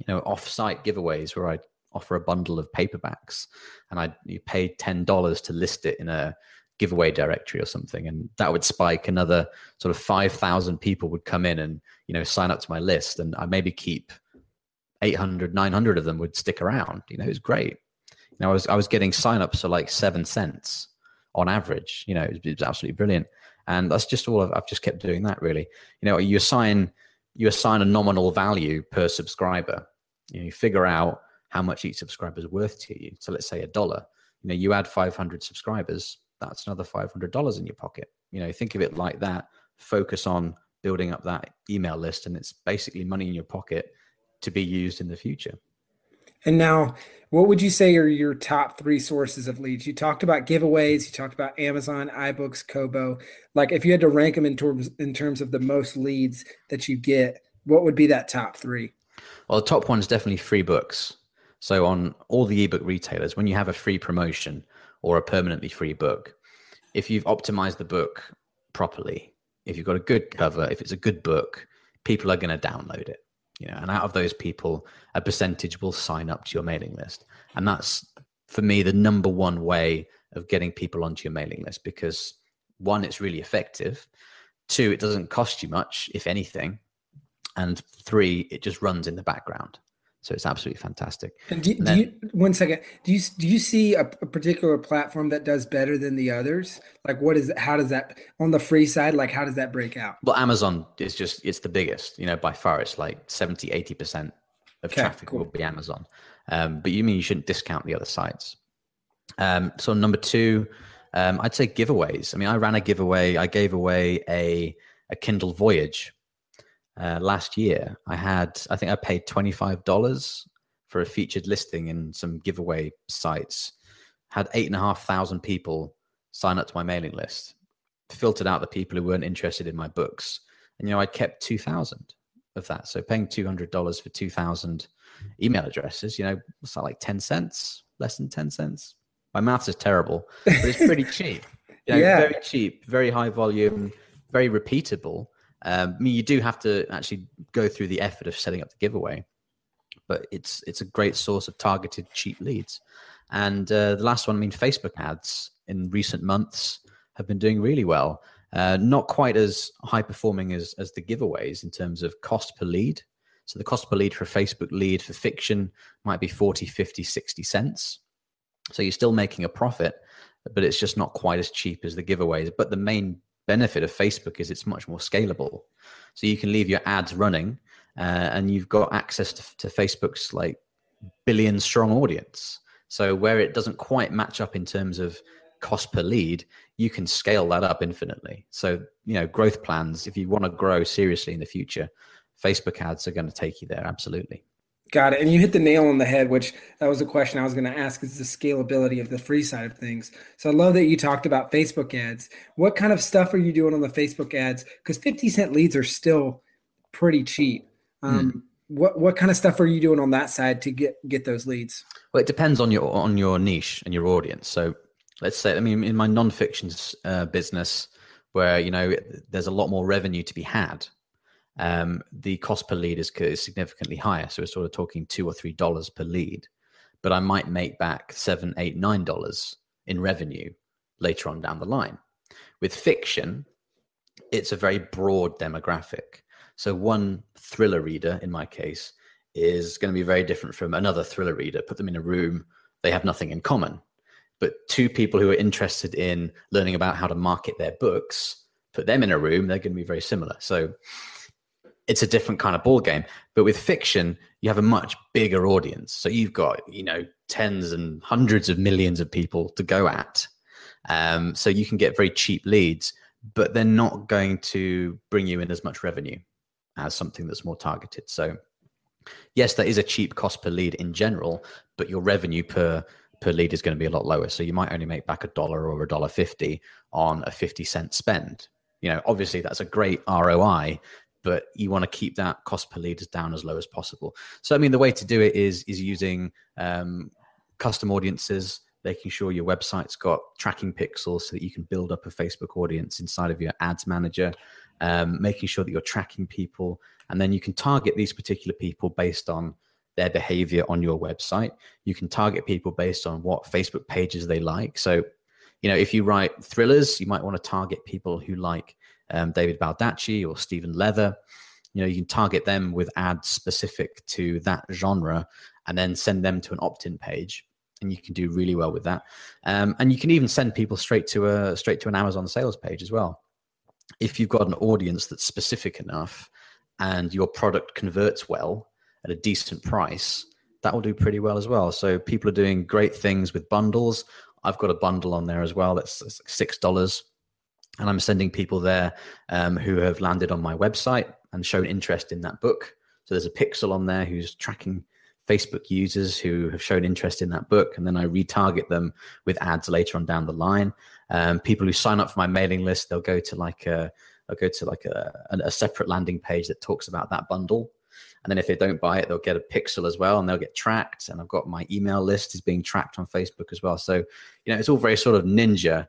[0.00, 1.60] you know, off-site giveaways where I'd
[1.92, 3.46] offer a bundle of paperbacks
[3.90, 6.34] and I you paid ten dollars to list it in a
[6.78, 8.08] giveaway directory or something.
[8.08, 9.46] And that would spike another
[9.78, 13.20] sort of 5000 people would come in and you know sign up to my list.
[13.20, 14.12] And i maybe keep
[15.02, 17.02] 800 900 of them would stick around.
[17.10, 17.76] You know it was great.
[18.30, 20.88] You know i was i was getting signups for like 7 cents
[21.34, 22.04] on average.
[22.08, 23.26] You know it was, it was absolutely brilliant.
[23.66, 25.68] And that's just all I've, I've just kept doing that really.
[26.00, 26.92] You know you assign
[27.34, 29.86] you assign a nominal value per subscriber
[30.30, 33.48] you, know, you figure out how much each subscriber is worth to you so let's
[33.48, 34.04] say a dollar
[34.42, 38.10] you know you add 500 subscribers that's another $500 in your pocket.
[38.32, 39.48] You know, think of it like that.
[39.76, 43.92] Focus on building up that email list, and it's basically money in your pocket
[44.40, 45.58] to be used in the future.
[46.46, 46.94] And now,
[47.28, 49.86] what would you say are your top three sources of leads?
[49.86, 53.18] You talked about giveaways, you talked about Amazon, iBooks, Kobo.
[53.54, 56.44] Like, if you had to rank them in terms in terms of the most leads
[56.70, 58.94] that you get, what would be that top three?
[59.48, 61.16] Well, the top one is definitely free books.
[61.60, 64.64] So on all the ebook retailers, when you have a free promotion,
[65.02, 66.34] or a permanently free book.
[66.94, 68.32] If you've optimized the book
[68.72, 69.34] properly,
[69.66, 71.66] if you've got a good cover, if it's a good book,
[72.04, 73.24] people are going to download it.
[73.58, 76.94] You know, and out of those people, a percentage will sign up to your mailing
[76.94, 77.26] list.
[77.56, 78.06] And that's
[78.48, 82.34] for me the number one way of getting people onto your mailing list because
[82.78, 84.06] one, it's really effective.
[84.68, 86.78] Two, it doesn't cost you much, if anything.
[87.56, 89.78] And three, it just runs in the background.
[90.22, 91.32] So it's absolutely fantastic.
[91.48, 94.26] And do, and then, do you, one second, do you do you see a, a,
[94.26, 96.78] particular platform that does better than the others?
[97.06, 99.14] Like, what is how does that on the free side?
[99.14, 100.16] Like, how does that break out?
[100.22, 102.18] Well, Amazon is just it's the biggest.
[102.18, 104.34] You know, by far, it's like 70 80 percent
[104.82, 105.38] of okay, traffic cool.
[105.38, 106.04] will be Amazon.
[106.48, 108.56] Um, but you mean you shouldn't discount the other sites?
[109.38, 110.66] Um, so number two,
[111.14, 112.34] um, I'd say giveaways.
[112.34, 113.36] I mean, I ran a giveaway.
[113.36, 114.76] I gave away a
[115.08, 116.12] a Kindle Voyage
[117.00, 120.46] uh, last year, I had, I think I paid $25
[120.88, 123.72] for a featured listing in some giveaway sites.
[124.30, 125.94] Had eight and a half thousand people
[126.32, 127.54] sign up to my mailing list,
[128.10, 130.40] filtered out the people who weren't interested in my books.
[130.78, 132.14] And, you know, I kept 2,000
[132.56, 132.86] of that.
[132.88, 134.88] So paying $200 for 2,000
[135.42, 137.84] email addresses, you know, what's that like 10 cents?
[137.98, 138.94] Less than 10 cents?
[139.32, 141.44] My maths is terrible, but it's pretty cheap.
[141.86, 142.20] You know, yeah.
[142.20, 143.92] Very cheap, very high volume,
[144.32, 145.26] very repeatable.
[145.62, 148.70] Um, I mean, you do have to actually go through the effort of setting up
[148.70, 149.24] the giveaway,
[150.08, 152.80] but it's it's a great source of targeted cheap leads.
[153.30, 156.80] And uh, the last one, I mean, Facebook ads in recent months
[157.14, 158.22] have been doing really well.
[158.52, 162.66] Uh, not quite as high performing as as the giveaways in terms of cost per
[162.66, 163.02] lead.
[163.44, 165.72] So the cost per lead for a Facebook lead for fiction
[166.04, 167.98] might be 40, 50, 60 cents.
[168.72, 169.96] So you're still making a profit,
[170.54, 172.50] but it's just not quite as cheap as the giveaways.
[172.56, 175.62] But the main benefit of Facebook is it's much more scalable.
[176.14, 177.58] So you can leave your ads running,
[177.98, 180.56] uh, and you've got access to, to Facebook's like
[181.26, 182.60] billion strong audience.
[182.86, 185.18] So where it doesn't quite match up in terms of
[185.60, 186.44] cost per lead,
[186.76, 188.46] you can scale that up infinitely.
[188.50, 188.68] So
[189.04, 190.06] you know, growth plans.
[190.06, 191.88] If you want to grow seriously in the future,
[192.44, 193.84] Facebook ads are going to take you there.
[193.84, 194.44] Absolutely.
[194.90, 195.20] Got it.
[195.20, 197.54] And you hit the nail on the head, which that was a question I was
[197.54, 200.10] going to ask is the scalability of the free side of things.
[200.36, 202.28] So I love that you talked about Facebook ads.
[202.56, 204.64] What kind of stuff are you doing on the Facebook ads?
[204.82, 206.42] Because 50 cent leads are still
[206.92, 207.68] pretty cheap.
[208.02, 208.42] Um, mm.
[208.68, 211.44] What what kind of stuff are you doing on that side to get get those
[211.44, 211.84] leads?
[212.12, 214.46] Well, it depends on your on your niche and your audience.
[214.46, 214.76] So
[215.20, 217.88] let's say, I mean, in my nonfiction uh, business,
[218.30, 218.94] where you know
[219.28, 220.86] there's a lot more revenue to be had
[221.60, 224.28] um, the cost per lead is, is significantly higher.
[224.28, 226.48] So we're sort of talking two or three dollars per lead,
[227.02, 230.50] but I might make back seven, eight, nine dollars in revenue
[231.00, 231.98] later on down the line.
[232.62, 233.44] With fiction,
[234.32, 236.22] it's a very broad demographic.
[236.56, 238.94] So one thriller reader, in my case,
[239.34, 241.62] is going to be very different from another thriller reader.
[241.62, 242.46] Put them in a room,
[242.82, 243.80] they have nothing in common.
[244.38, 248.86] But two people who are interested in learning about how to market their books, put
[248.86, 250.36] them in a room, they're going to be very similar.
[250.38, 250.72] So
[251.90, 253.04] it's a different kind of ball game.
[253.34, 255.92] But with fiction, you have a much bigger audience.
[255.92, 260.24] So you've got, you know, tens and hundreds of millions of people to go at.
[260.88, 262.92] Um, so you can get very cheap leads,
[263.34, 266.16] but they're not going to bring you in as much revenue
[266.76, 268.08] as something that's more targeted.
[268.08, 268.36] So
[269.34, 271.44] yes, there is a cheap cost per lead in general,
[271.76, 272.84] but your revenue per
[273.20, 274.28] per lead is going to be a lot lower.
[274.28, 277.64] So you might only make back a dollar or a dollar fifty on a fifty
[277.64, 278.46] cent spend.
[278.80, 280.80] You know, obviously that's a great ROI,
[281.22, 284.14] but you want to keep that cost per lead down as low as possible.
[284.42, 287.10] So I mean, the way to do it is is using um,
[287.58, 292.06] custom audiences, making sure your website's got tracking pixels so that you can build up
[292.06, 294.32] a Facebook audience inside of your ads manager,
[294.80, 296.80] um, making sure that you're tracking people
[297.10, 299.54] and then you can target these particular people based on
[299.96, 301.50] their behavior on your website.
[301.84, 304.78] You can target people based on what Facebook pages they like.
[304.78, 305.02] So,
[305.60, 308.76] you know, if you write thrillers, you might want to target people who like
[309.12, 311.16] um, David Baldacci or Stephen Leather.
[311.72, 315.26] You know, you can target them with ads specific to that genre
[315.66, 317.44] and then send them to an opt-in page
[317.82, 319.02] and you can do really well with that.
[319.44, 322.56] Um, and you can even send people straight to a straight to an Amazon sales
[322.56, 323.22] page as well.
[324.00, 326.30] If you've got an audience that's specific enough
[326.78, 328.68] and your product converts well
[329.04, 330.26] at a decent price,
[330.62, 331.72] that will do pretty well as well.
[331.72, 334.04] So people are doing great things with bundles.
[334.44, 335.74] I've got a bundle on there as well.
[335.74, 337.02] That's six dollars,
[337.80, 338.92] and I'm sending people there
[339.30, 342.76] um, who have landed on my website and shown interest in that book.
[343.04, 344.84] So there's a pixel on there who's tracking
[345.28, 348.92] Facebook users who have shown interest in that book, and then I retarget them
[349.24, 350.72] with ads later on down the line.
[351.08, 353.90] Um, people who sign up for my mailing list, they'll go to like a
[354.28, 357.72] I'll go to like a, a separate landing page that talks about that bundle.
[358.22, 360.36] And then if they don't buy it, they'll get a pixel as well and they'll
[360.36, 361.08] get tracked.
[361.08, 363.78] And I've got my email list is being tracked on Facebook as well.
[363.78, 363.96] So,
[364.44, 365.88] you know, it's all very sort of ninja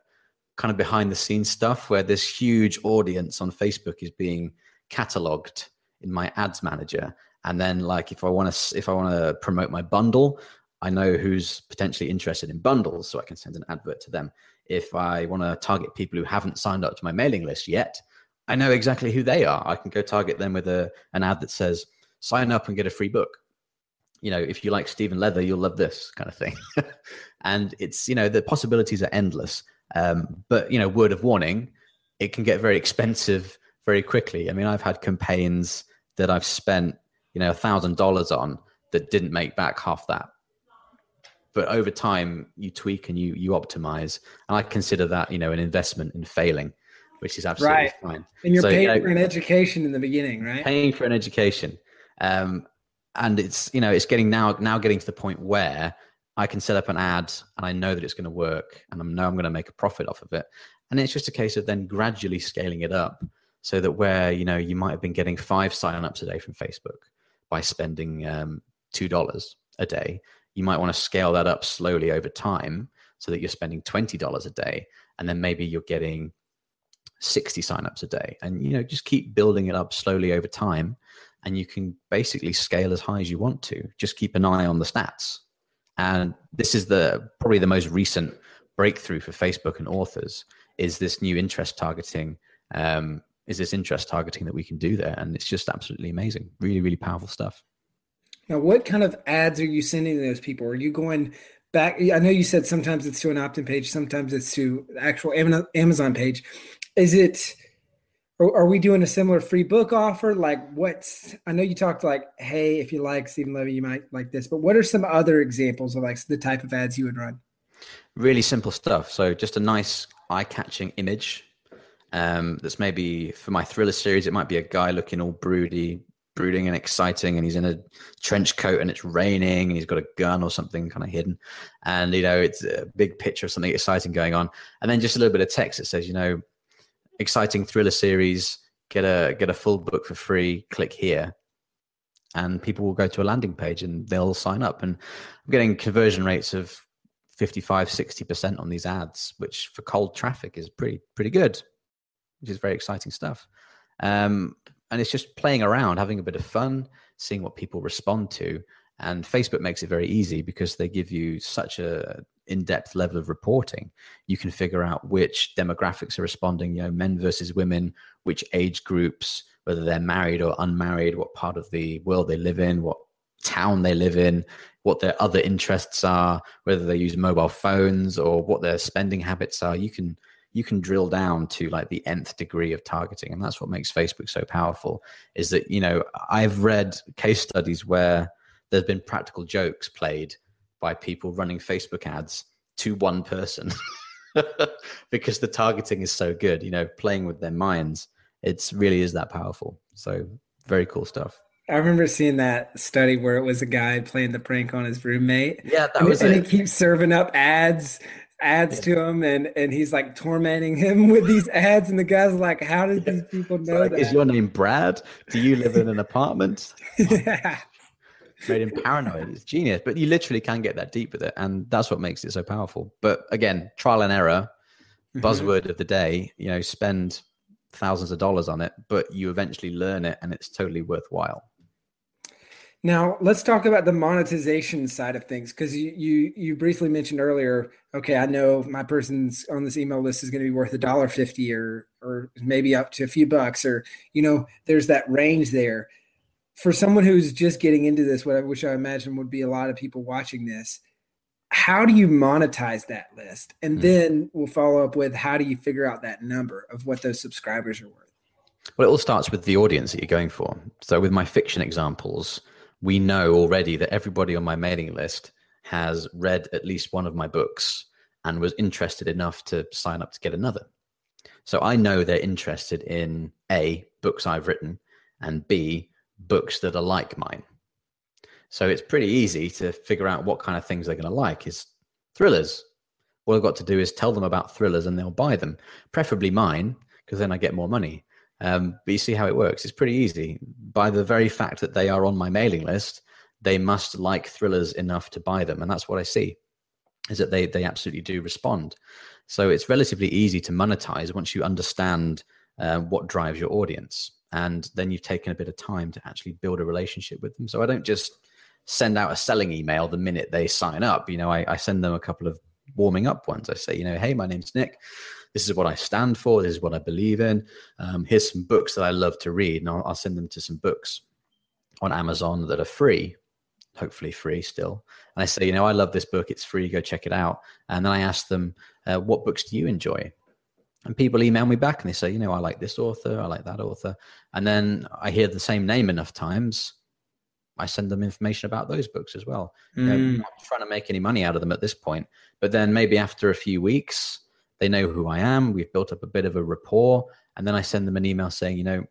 [0.62, 4.52] kind of behind the scenes stuff where this huge audience on Facebook is being
[4.92, 5.70] cataloged
[6.02, 7.16] in my ads manager.
[7.46, 10.40] And then like if I want to if I want to promote my bundle,
[10.84, 14.32] I know who's potentially interested in bundles so I can send an advert to them.
[14.68, 18.00] If I want to target people who haven't signed up to my mailing list yet,
[18.48, 19.64] I know exactly who they are.
[19.66, 21.88] I can go target them with a an ad that says
[22.20, 23.36] sign up and get a free book.
[24.22, 26.56] You know, if you like Stephen Leather, you'll love this kind of thing.
[27.42, 29.64] and it's you know the possibilities are endless.
[29.96, 31.70] Um, but you know, word of warning,
[32.20, 34.50] it can get very expensive very quickly.
[34.50, 35.84] I mean, I've had campaigns
[36.18, 36.96] that I've spent
[37.34, 38.60] you know a thousand dollars on
[38.92, 40.28] that didn't make back half that
[41.54, 45.54] but over time you tweak and you you optimize and i consider that you know
[45.54, 46.74] an investment in failing
[47.22, 47.94] which is absolutely right.
[48.02, 48.26] fine.
[48.44, 50.64] And you're so, paying you know, for an education in the beginning, right?
[50.66, 51.78] Paying for an education.
[52.20, 52.66] Um,
[53.16, 55.94] and it's you know it's getting now now getting to the point where
[56.38, 59.02] I can set up an ad and I know that it's going to work and
[59.02, 60.46] I know I'm going to make a profit off of it.
[60.90, 63.24] And it's just a case of then gradually scaling it up
[63.62, 66.54] so that where you know you might have been getting five signups a day from
[66.54, 67.08] Facebook
[67.50, 70.20] by spending um, two dollars a day,
[70.56, 72.90] you might want to scale that up slowly over time
[73.20, 74.86] so that you're spending twenty dollars a day,
[75.20, 76.32] and then maybe you're getting
[77.20, 78.36] 60 signups a day.
[78.42, 80.98] And you know just keep building it up slowly over time
[81.44, 83.88] and you can basically scale as high as you want to.
[83.98, 85.40] Just keep an eye on the stats
[85.98, 88.34] and this is the probably the most recent
[88.78, 90.46] breakthrough for facebook and authors
[90.78, 92.38] is this new interest targeting
[92.74, 95.16] um, is this interest targeting that we can do there.
[95.18, 96.50] And it's just absolutely amazing.
[96.60, 97.64] Really really powerful stuff.
[98.50, 100.68] Now what kind of ads are you sending to those people?
[100.68, 101.34] Are you going
[101.72, 102.02] back?
[102.02, 105.34] I know you said sometimes it's to an opt-in page sometimes it's to actual
[105.76, 106.44] amazon page.
[106.96, 107.56] Is it
[108.50, 110.36] are we doing a similar free book offer?
[110.36, 114.04] Like what's i know you talked like hey if you like stephen levy you might
[114.12, 117.06] like this but what are some other examples of like the type of ads you
[117.06, 117.40] would run?
[118.16, 119.12] Really simple stuff.
[119.12, 121.46] So just a nice eye-catching image
[122.14, 126.02] um, that's maybe for my thriller series it might be a guy looking all broody
[126.36, 127.78] brooding and exciting and he's in a
[128.22, 131.38] trench coat and it's raining and he's got a gun or something kind of hidden.
[131.84, 134.50] And you know it's a big picture of something exciting going on.
[134.82, 136.42] And then just a little bit of text that says you know
[137.22, 138.58] exciting thriller series,
[138.90, 141.34] get a get a full book for free, click here.
[142.34, 144.84] And people will go to a landing page and they'll sign up.
[144.84, 144.96] And
[145.46, 146.80] I'm getting conversion rates of
[147.38, 151.62] 55, 60% on these ads, which for cold traffic is pretty pretty good,
[152.40, 153.48] which is very exciting stuff.
[154.02, 154.56] Um,
[154.92, 158.62] and it's just playing around, having a bit of fun, seeing what people respond to.
[159.00, 163.30] And Facebook makes it very easy because they give you such a in-depth level of
[163.30, 163.92] reporting
[164.28, 168.84] you can figure out which demographics are responding you know men versus women which age
[168.84, 172.98] groups whether they're married or unmarried what part of the world they live in what
[173.44, 174.44] town they live in
[174.84, 179.62] what their other interests are whether they use mobile phones or what their spending habits
[179.64, 179.76] are.
[179.76, 180.18] You can
[180.54, 183.92] you can drill down to like the nth degree of targeting and that's what makes
[183.92, 185.02] facebook so powerful
[185.34, 188.30] is that you know i've read case studies where
[188.70, 190.36] there's been practical jokes played
[190.82, 192.44] by people running facebook ads
[192.76, 193.72] to one person
[195.12, 198.10] because the targeting is so good you know playing with their minds
[198.44, 199.80] it's really is that powerful.
[199.94, 200.28] So
[200.66, 201.42] very cool stuff.
[201.70, 205.06] I remember seeing that study where it was a guy playing the prank on his
[205.06, 205.62] roommate.
[205.64, 206.46] Yeah, that and, was and it.
[206.48, 208.00] he keeps serving up ads
[208.44, 212.34] ads to him and and he's like tormenting him with these ads and the guy's
[212.34, 214.00] like how did these people know like, that?
[214.00, 215.00] is your name brad?
[215.30, 216.74] Do you live in an apartment?
[216.98, 217.60] Yeah
[218.48, 221.70] made him paranoid it's genius but you literally can get that deep with it and
[221.70, 224.50] that's what makes it so powerful but again trial and error
[225.16, 225.22] Mhm.
[225.22, 227.22] buzzword of the day you know spend
[227.74, 231.44] thousands of dollars on it but you eventually learn it and it's totally worthwhile
[232.84, 237.20] Now let's talk about the monetization side of things because you, you you briefly mentioned
[237.20, 237.72] earlier.
[237.94, 240.80] Okay, I know my person's on this email list is going to be worth a
[240.80, 245.08] dollar fifty or or maybe up to a few bucks or you know there's that
[245.08, 245.90] range there.
[246.56, 249.50] For someone who's just getting into this, what I- which I imagine would be a
[249.50, 250.80] lot of people watching this,
[251.50, 253.54] how do you monetize that list?
[253.62, 253.82] And Hmm.
[253.82, 257.20] then we'll follow up with how do you figure out that number of what those
[257.22, 258.12] subscribers are worth?
[258.78, 260.58] Well, it all starts with the audience that you're going for.
[260.82, 262.42] So, with my fiction examples,
[262.82, 265.32] we know already that everybody on my mailing list
[265.64, 267.86] has read at least one of my books
[268.24, 270.68] and was interested enough to sign up to get another.
[271.44, 274.80] So, I know they're interested in A, books I've written,
[275.22, 275.90] and B,
[276.28, 277.44] books that are like mine.
[278.50, 281.48] So, it's pretty easy to figure out what kind of things they're going to like
[281.48, 281.66] is
[282.16, 282.64] thrillers.
[283.26, 285.58] All I've got to do is tell them about thrillers and they'll buy them,
[285.92, 288.04] preferably mine, because then I get more money.
[288.42, 289.64] Um, but you see how it works.
[289.64, 290.40] It's pretty easy.
[290.74, 293.04] By the very fact that they are on my mailing list,
[293.42, 296.38] they must like thrillers enough to buy them, and that's what I see.
[297.10, 298.76] Is that they they absolutely do respond.
[299.28, 302.24] So it's relatively easy to monetize once you understand
[302.60, 306.34] uh, what drives your audience, and then you've taken a bit of time to actually
[306.34, 307.48] build a relationship with them.
[307.48, 308.12] So I don't just
[308.66, 311.10] send out a selling email the minute they sign up.
[311.10, 312.40] You know, I, I send them a couple of
[312.76, 313.50] warming up ones.
[313.50, 314.78] I say, you know, hey, my name's Nick
[315.34, 316.42] this is what I stand for.
[316.42, 317.46] This is what I believe in.
[317.80, 320.42] Um, here's some books that I love to read, and I'll, I'll, send them to
[320.42, 321.02] some books
[321.82, 323.16] on Amazon that are free,
[323.76, 324.84] hopefully free still.
[325.16, 326.30] And I say, you know, I love this book.
[326.30, 326.70] It's free.
[326.70, 327.40] Go check it out.
[327.70, 328.56] And then I ask them,
[328.86, 330.12] uh, what books do you enjoy?
[330.84, 333.28] And people email me back and they say, you know, I like this author, I
[333.28, 333.96] like that author.
[334.34, 336.74] And then I hear the same name enough times.
[337.58, 339.54] I send them information about those books as well.
[339.78, 339.82] Mm.
[339.82, 342.08] You know, I'm not trying to make any money out of them at this point.
[342.40, 344.20] But then maybe after a few weeks,
[344.60, 345.54] they know who I am.
[345.54, 347.06] We've built up a bit of a rapport,
[347.36, 348.84] and then I send them an email saying, you know,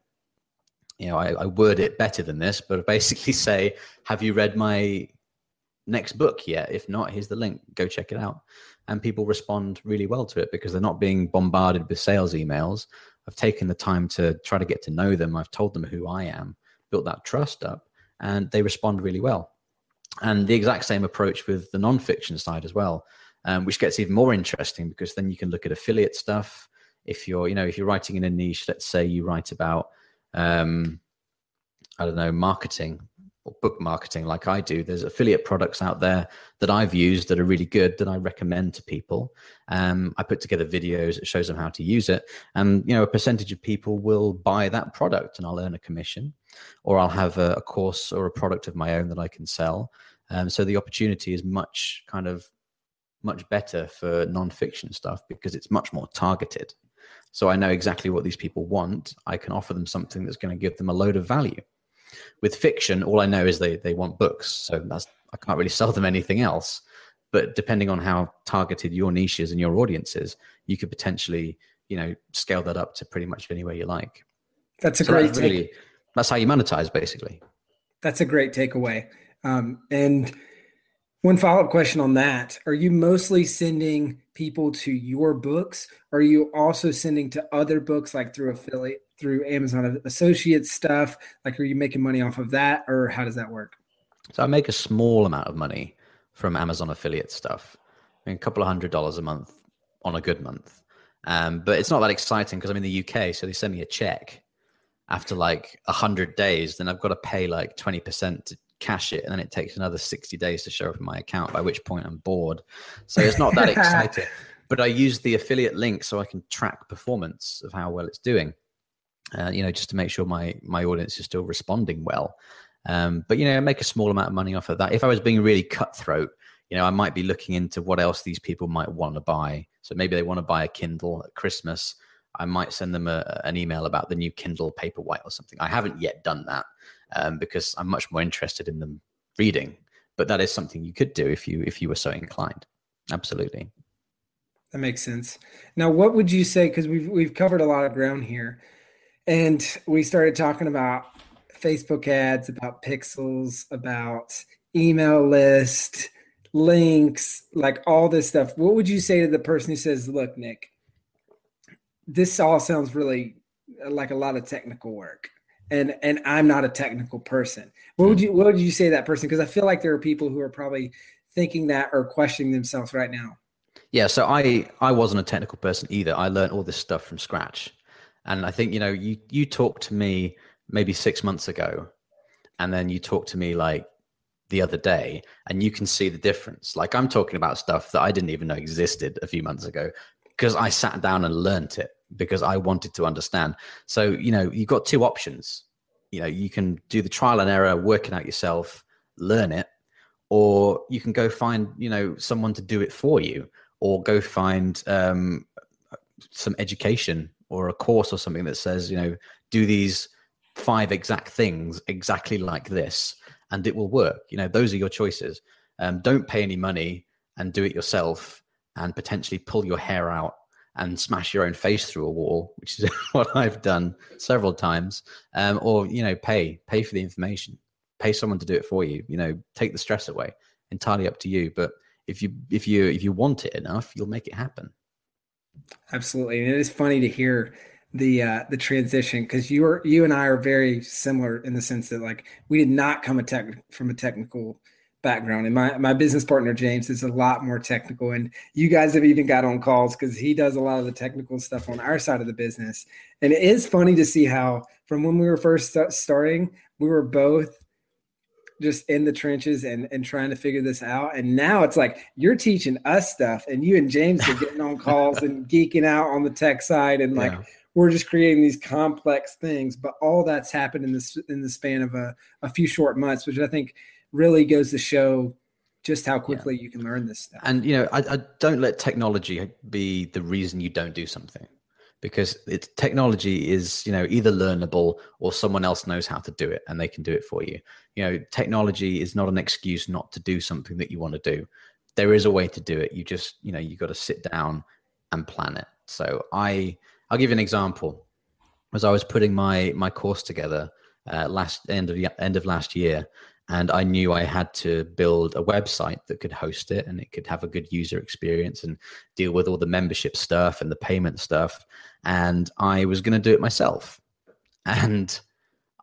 [0.98, 3.74] you know, I, I word it better than this, but I basically say,
[4.04, 5.08] have you read my
[5.90, 6.70] next book yet?
[6.70, 7.60] If not, here's the link.
[7.74, 8.40] Go check it out.
[8.88, 12.86] And people respond really well to it because they're not being bombarded with sales emails.
[13.28, 15.36] I've taken the time to try to get to know them.
[15.36, 16.56] I've told them who I am,
[16.90, 17.86] built that trust up,
[18.20, 19.52] and they respond really well.
[20.22, 23.04] And the exact same approach with the nonfiction side as well
[23.44, 26.68] um, which gets even more interesting because then you can look at affiliate stuff.
[27.04, 29.88] If you're, you know, if you're writing in a niche, let's say you write about,
[30.34, 31.00] um,
[31.98, 33.08] I don't know, marketing
[33.60, 34.82] book marketing, like I do.
[34.82, 36.28] There's affiliate products out there
[36.60, 39.32] that I've used that are really good that I recommend to people.
[39.68, 42.24] Um, I put together videos that shows them how to use it,
[42.54, 45.78] and you know, a percentage of people will buy that product, and I'll earn a
[45.78, 46.34] commission,
[46.84, 49.46] or I'll have a, a course or a product of my own that I can
[49.46, 49.92] sell.
[50.30, 52.44] Um, so the opportunity is much kind of
[53.22, 56.72] much better for nonfiction stuff because it's much more targeted.
[57.32, 59.14] So I know exactly what these people want.
[59.26, 61.60] I can offer them something that's going to give them a load of value.
[62.42, 65.68] With fiction, all I know is they they want books, so that's I can't really
[65.80, 66.82] sell them anything else.
[67.32, 70.36] But depending on how targeted your niche is and your audience is,
[70.66, 71.58] you could potentially,
[71.88, 74.24] you know, scale that up to pretty much anywhere you like.
[74.80, 75.74] That's a so great that's really take-
[76.14, 77.40] that's how you monetize basically.
[78.02, 79.06] That's a great takeaway.
[79.44, 80.34] Um, and
[81.22, 82.58] one follow up question on that.
[82.66, 85.88] Are you mostly sending people to your books?
[86.12, 91.16] Are you also sending to other books like through affiliate, through Amazon Associates stuff?
[91.44, 92.84] Like, are you making money off of that?
[92.88, 93.76] Or how does that work?
[94.32, 95.96] So I make a small amount of money
[96.32, 97.76] from Amazon affiliate stuff,
[98.24, 99.52] I mean, a couple of hundred dollars a month
[100.04, 100.82] on a good month.
[101.26, 103.82] Um, but it's not that exciting because I'm in the UK, so they send me
[103.82, 104.42] a check
[105.10, 109.24] after like a hundred days, then I've got to pay like twenty percent cash it,
[109.24, 111.84] and then it takes another 60 days to show up in my account, by which
[111.84, 112.62] point I'm bored.
[113.06, 114.26] So it's not that exciting.
[114.68, 118.18] But I use the affiliate link so I can track performance of how well it's
[118.18, 118.54] doing.
[119.36, 122.34] Uh, you know, just to make sure my my audience is still responding well.
[122.88, 124.92] Um, but you know, make a small amount of money off of that.
[124.92, 126.30] If I was being really cutthroat,
[126.70, 129.66] you know, I might be looking into what else these people might want to buy.
[129.82, 131.96] So maybe they want to buy a Kindle at Christmas.
[132.38, 135.58] I might send them a, an email about the new Kindle Paperwhite or something.
[135.60, 136.64] I haven't yet done that
[137.16, 139.00] um, because I'm much more interested in them
[139.38, 139.76] reading.
[140.16, 142.66] But that is something you could do if you if you were so inclined.
[143.10, 143.70] Absolutely.
[144.72, 145.38] That makes sense.
[145.76, 146.68] Now, what would you say?
[146.68, 148.60] Because we've we've covered a lot of ground here,
[149.26, 151.06] and we started talking about
[151.60, 154.32] Facebook ads, about pixels, about
[154.76, 156.10] email list,
[156.52, 158.56] links, like all this stuff.
[158.56, 160.68] What would you say to the person who says, "Look, Nick,
[162.06, 163.36] this all sounds really
[163.88, 165.30] like a lot of technical work."
[165.70, 167.72] And and I'm not a technical person.
[167.96, 169.28] What would you what would you say to that person?
[169.28, 170.92] Because I feel like there are people who are probably
[171.34, 173.38] thinking that or questioning themselves right now.
[173.92, 176.14] Yeah, so I I wasn't a technical person either.
[176.14, 177.74] I learned all this stuff from scratch,
[178.24, 180.36] and I think you know you you talked to me
[180.68, 181.88] maybe six months ago,
[182.58, 183.86] and then you talked to me like
[184.48, 186.76] the other day, and you can see the difference.
[186.76, 189.90] Like I'm talking about stuff that I didn't even know existed a few months ago
[190.24, 193.54] because I sat down and learned it because I wanted to understand.
[193.86, 195.64] So, you know, you've got two options.
[196.10, 198.84] You know, you can do the trial and error, working out yourself,
[199.16, 199.66] learn it,
[200.28, 203.48] or you can go find, you know, someone to do it for you,
[203.80, 205.46] or go find um,
[206.30, 209.16] some education or a course or something that says, you know,
[209.50, 210.08] do these
[210.54, 213.16] five exact things exactly like this,
[213.50, 214.20] and it will work.
[214.30, 215.40] You know, those are your choices.
[215.78, 217.06] Um, don't pay any money
[217.36, 218.42] and do it yourself
[218.76, 220.34] and potentially pull your hair out
[220.76, 225.02] and smash your own face through a wall, which is what I've done several times.
[225.34, 227.58] Um, or you know, pay pay for the information,
[227.98, 229.04] pay someone to do it for you.
[229.08, 230.32] You know, take the stress away.
[230.70, 231.50] Entirely up to you.
[231.54, 231.72] But
[232.06, 234.70] if you if you if you want it enough, you'll make it happen.
[235.92, 237.54] Absolutely, and it is funny to hear
[237.92, 241.62] the uh, the transition because you are you and I are very similar in the
[241.62, 244.60] sense that like we did not come a tech from a technical
[245.02, 245.46] background.
[245.46, 248.12] And my, my business partner james is a lot more technical.
[248.12, 250.92] And you guys have even got on calls because he does a lot of the
[250.92, 252.86] technical stuff on our side of the business.
[253.22, 257.02] And it is funny to see how from when we were first starting we were
[257.02, 257.58] both
[258.60, 261.16] just in the trenches and, and trying to figure this out.
[261.16, 264.76] And now it's like you're teaching us stuff and you and james are getting on
[264.76, 267.42] calls and geeking out on the tech side and like yeah.
[267.74, 269.76] we're just creating these complex things.
[269.76, 273.26] But all that's happened in this in the span of a, a few short months
[273.26, 273.74] which i think
[274.12, 275.34] really goes to show
[275.82, 276.62] just how quickly yeah.
[276.62, 277.40] you can learn this stuff.
[277.44, 281.46] And you know, I, I, don't let technology be the reason you don't do something,
[282.00, 286.50] because it's technology is you know either learnable or someone else knows how to do
[286.50, 287.58] it and they can do it for you.
[287.96, 291.36] You know, technology is not an excuse not to do something that you want to
[291.36, 291.46] do.
[291.96, 292.92] There is a way to do it.
[292.92, 294.64] You just you know you got to sit down
[295.12, 295.66] and plan it.
[295.86, 296.76] So I
[297.10, 298.06] I'll give you an example.
[298.72, 300.70] As I was putting my my course together
[301.10, 303.08] uh, last end of end of last year,
[303.50, 307.10] and I knew I had to build a website that could host it and it
[307.10, 308.76] could have a good user experience and
[309.16, 311.66] deal with all the membership stuff and the payment stuff.
[312.04, 314.00] And I was going to do it myself.
[314.66, 315.18] And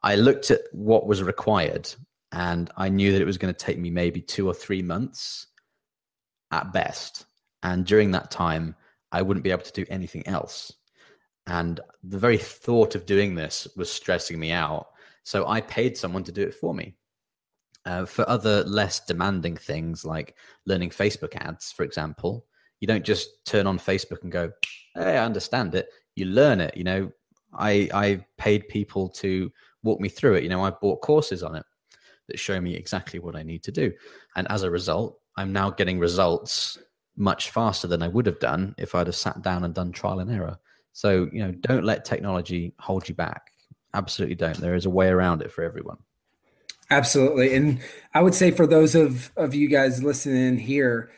[0.02, 1.94] I looked at what was required
[2.32, 5.48] and I knew that it was going to take me maybe two or three months
[6.52, 7.26] at best.
[7.64, 8.76] And during that time,
[9.12, 10.72] I wouldn't be able to do anything else.
[11.48, 14.88] And the very thought of doing this was stressing me out.
[15.24, 16.96] So I paid someone to do it for me
[17.88, 20.36] uh, for other less demanding things like
[20.66, 22.46] learning Facebook ads, for example,
[22.82, 24.52] you don't just turn on Facebook and go,
[24.94, 26.76] "Hey, I understand it." You learn it.
[26.76, 27.12] You know,
[27.54, 29.50] I I paid people to
[29.84, 30.44] walk me through it.
[30.44, 31.64] You know, I bought courses on it
[32.28, 33.94] that show me exactly what I need to do,
[34.36, 36.78] and as a result, I'm now getting results
[37.16, 40.20] much faster than I would have done if I'd have sat down and done trial
[40.20, 40.58] and error.
[40.92, 43.50] So you know, don't let technology hold you back.
[43.94, 44.58] Absolutely don't.
[44.58, 46.00] There is a way around it for everyone.
[46.90, 47.54] Absolutely.
[47.56, 47.80] And
[48.14, 51.12] I would say for those of, of you guys listening here,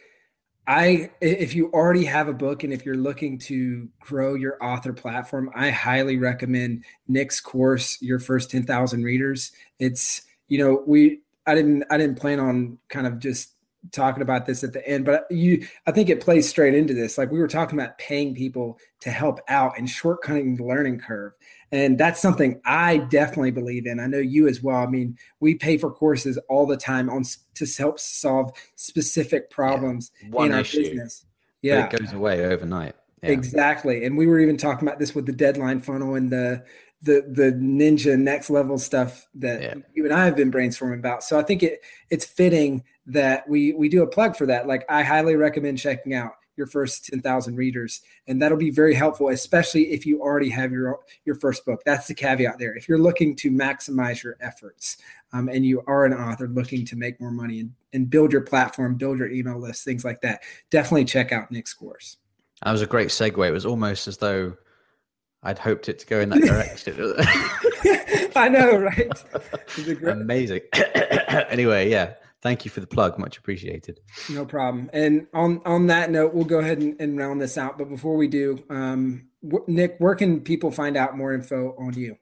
[0.67, 4.93] I if you already have a book and if you're looking to grow your author
[4.93, 9.51] platform, I highly recommend Nick's course, Your First 10,000 Readers.
[9.79, 13.55] It's, you know, we I didn't I didn't plan on kind of just
[13.91, 17.17] talking about this at the end, but you I think it plays straight into this.
[17.17, 21.33] Like we were talking about paying people to help out and shortcutting the learning curve.
[21.71, 23.99] And that's something I definitely believe in.
[23.99, 24.77] I know you as well.
[24.77, 27.23] I mean, we pay for courses all the time on
[27.55, 31.25] to help solve specific problems yeah, in our issue, business.
[31.61, 32.95] Yeah, it goes away overnight.
[33.21, 33.29] Yeah.
[33.31, 34.05] Exactly.
[34.05, 36.63] And we were even talking about this with the deadline funnel and the
[37.01, 39.75] the the ninja next level stuff that yeah.
[39.93, 41.23] you and I have been brainstorming about.
[41.23, 44.67] So I think it it's fitting that we we do a plug for that.
[44.67, 49.29] Like I highly recommend checking out your first 10,000 readers and that'll be very helpful
[49.29, 51.81] especially if you already have your your first book.
[51.85, 52.75] That's the caveat there.
[52.75, 54.97] If you're looking to maximize your efforts
[55.33, 58.41] um, and you are an author looking to make more money and, and build your
[58.41, 62.17] platform, build your email list, things like that, definitely check out Nick's course.
[62.63, 63.47] That was a great segue.
[63.47, 64.57] It was almost as though
[65.43, 67.15] I'd hoped it to go in that direction.
[68.35, 69.11] I know, right?
[70.07, 70.61] Amazing.
[70.73, 72.15] anyway, yeah.
[72.41, 73.19] Thank you for the plug.
[73.19, 73.99] Much appreciated.
[74.29, 74.89] No problem.
[74.93, 77.77] And on on that note, we'll go ahead and, and round this out.
[77.77, 79.27] But before we do, um,
[79.67, 82.17] Nick, where can people find out more info on you?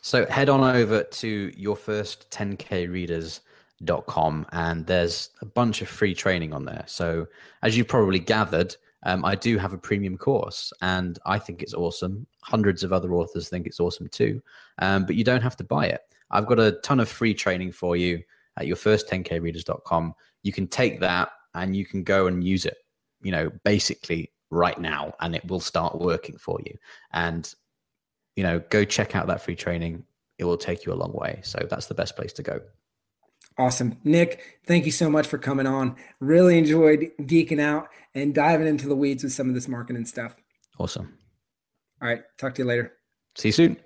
[0.00, 6.14] So head on over to your first 10k readers.com and there's a bunch of free
[6.14, 6.84] training on there.
[6.86, 7.26] So
[7.62, 11.74] as you've probably gathered, um, I do have a premium course and I think it's
[11.74, 12.26] awesome.
[12.42, 14.40] Hundreds of other authors think it's awesome too.
[14.78, 16.02] Um, but you don't have to buy it.
[16.30, 18.22] I've got a ton of free training for you
[18.56, 20.14] at your first 10k readers.com.
[20.42, 22.76] You can take that and you can go and use it,
[23.22, 26.76] you know, basically right now and it will start working for you.
[27.12, 27.52] And,
[28.36, 30.04] you know, go check out that free training.
[30.38, 31.40] It will take you a long way.
[31.42, 32.60] So that's the best place to go.
[33.58, 33.98] Awesome.
[34.04, 35.96] Nick, thank you so much for coming on.
[36.20, 40.36] Really enjoyed geeking out and diving into the weeds with some of this marketing stuff.
[40.78, 41.18] Awesome.
[42.02, 42.22] All right.
[42.36, 42.92] Talk to you later.
[43.34, 43.85] See you soon.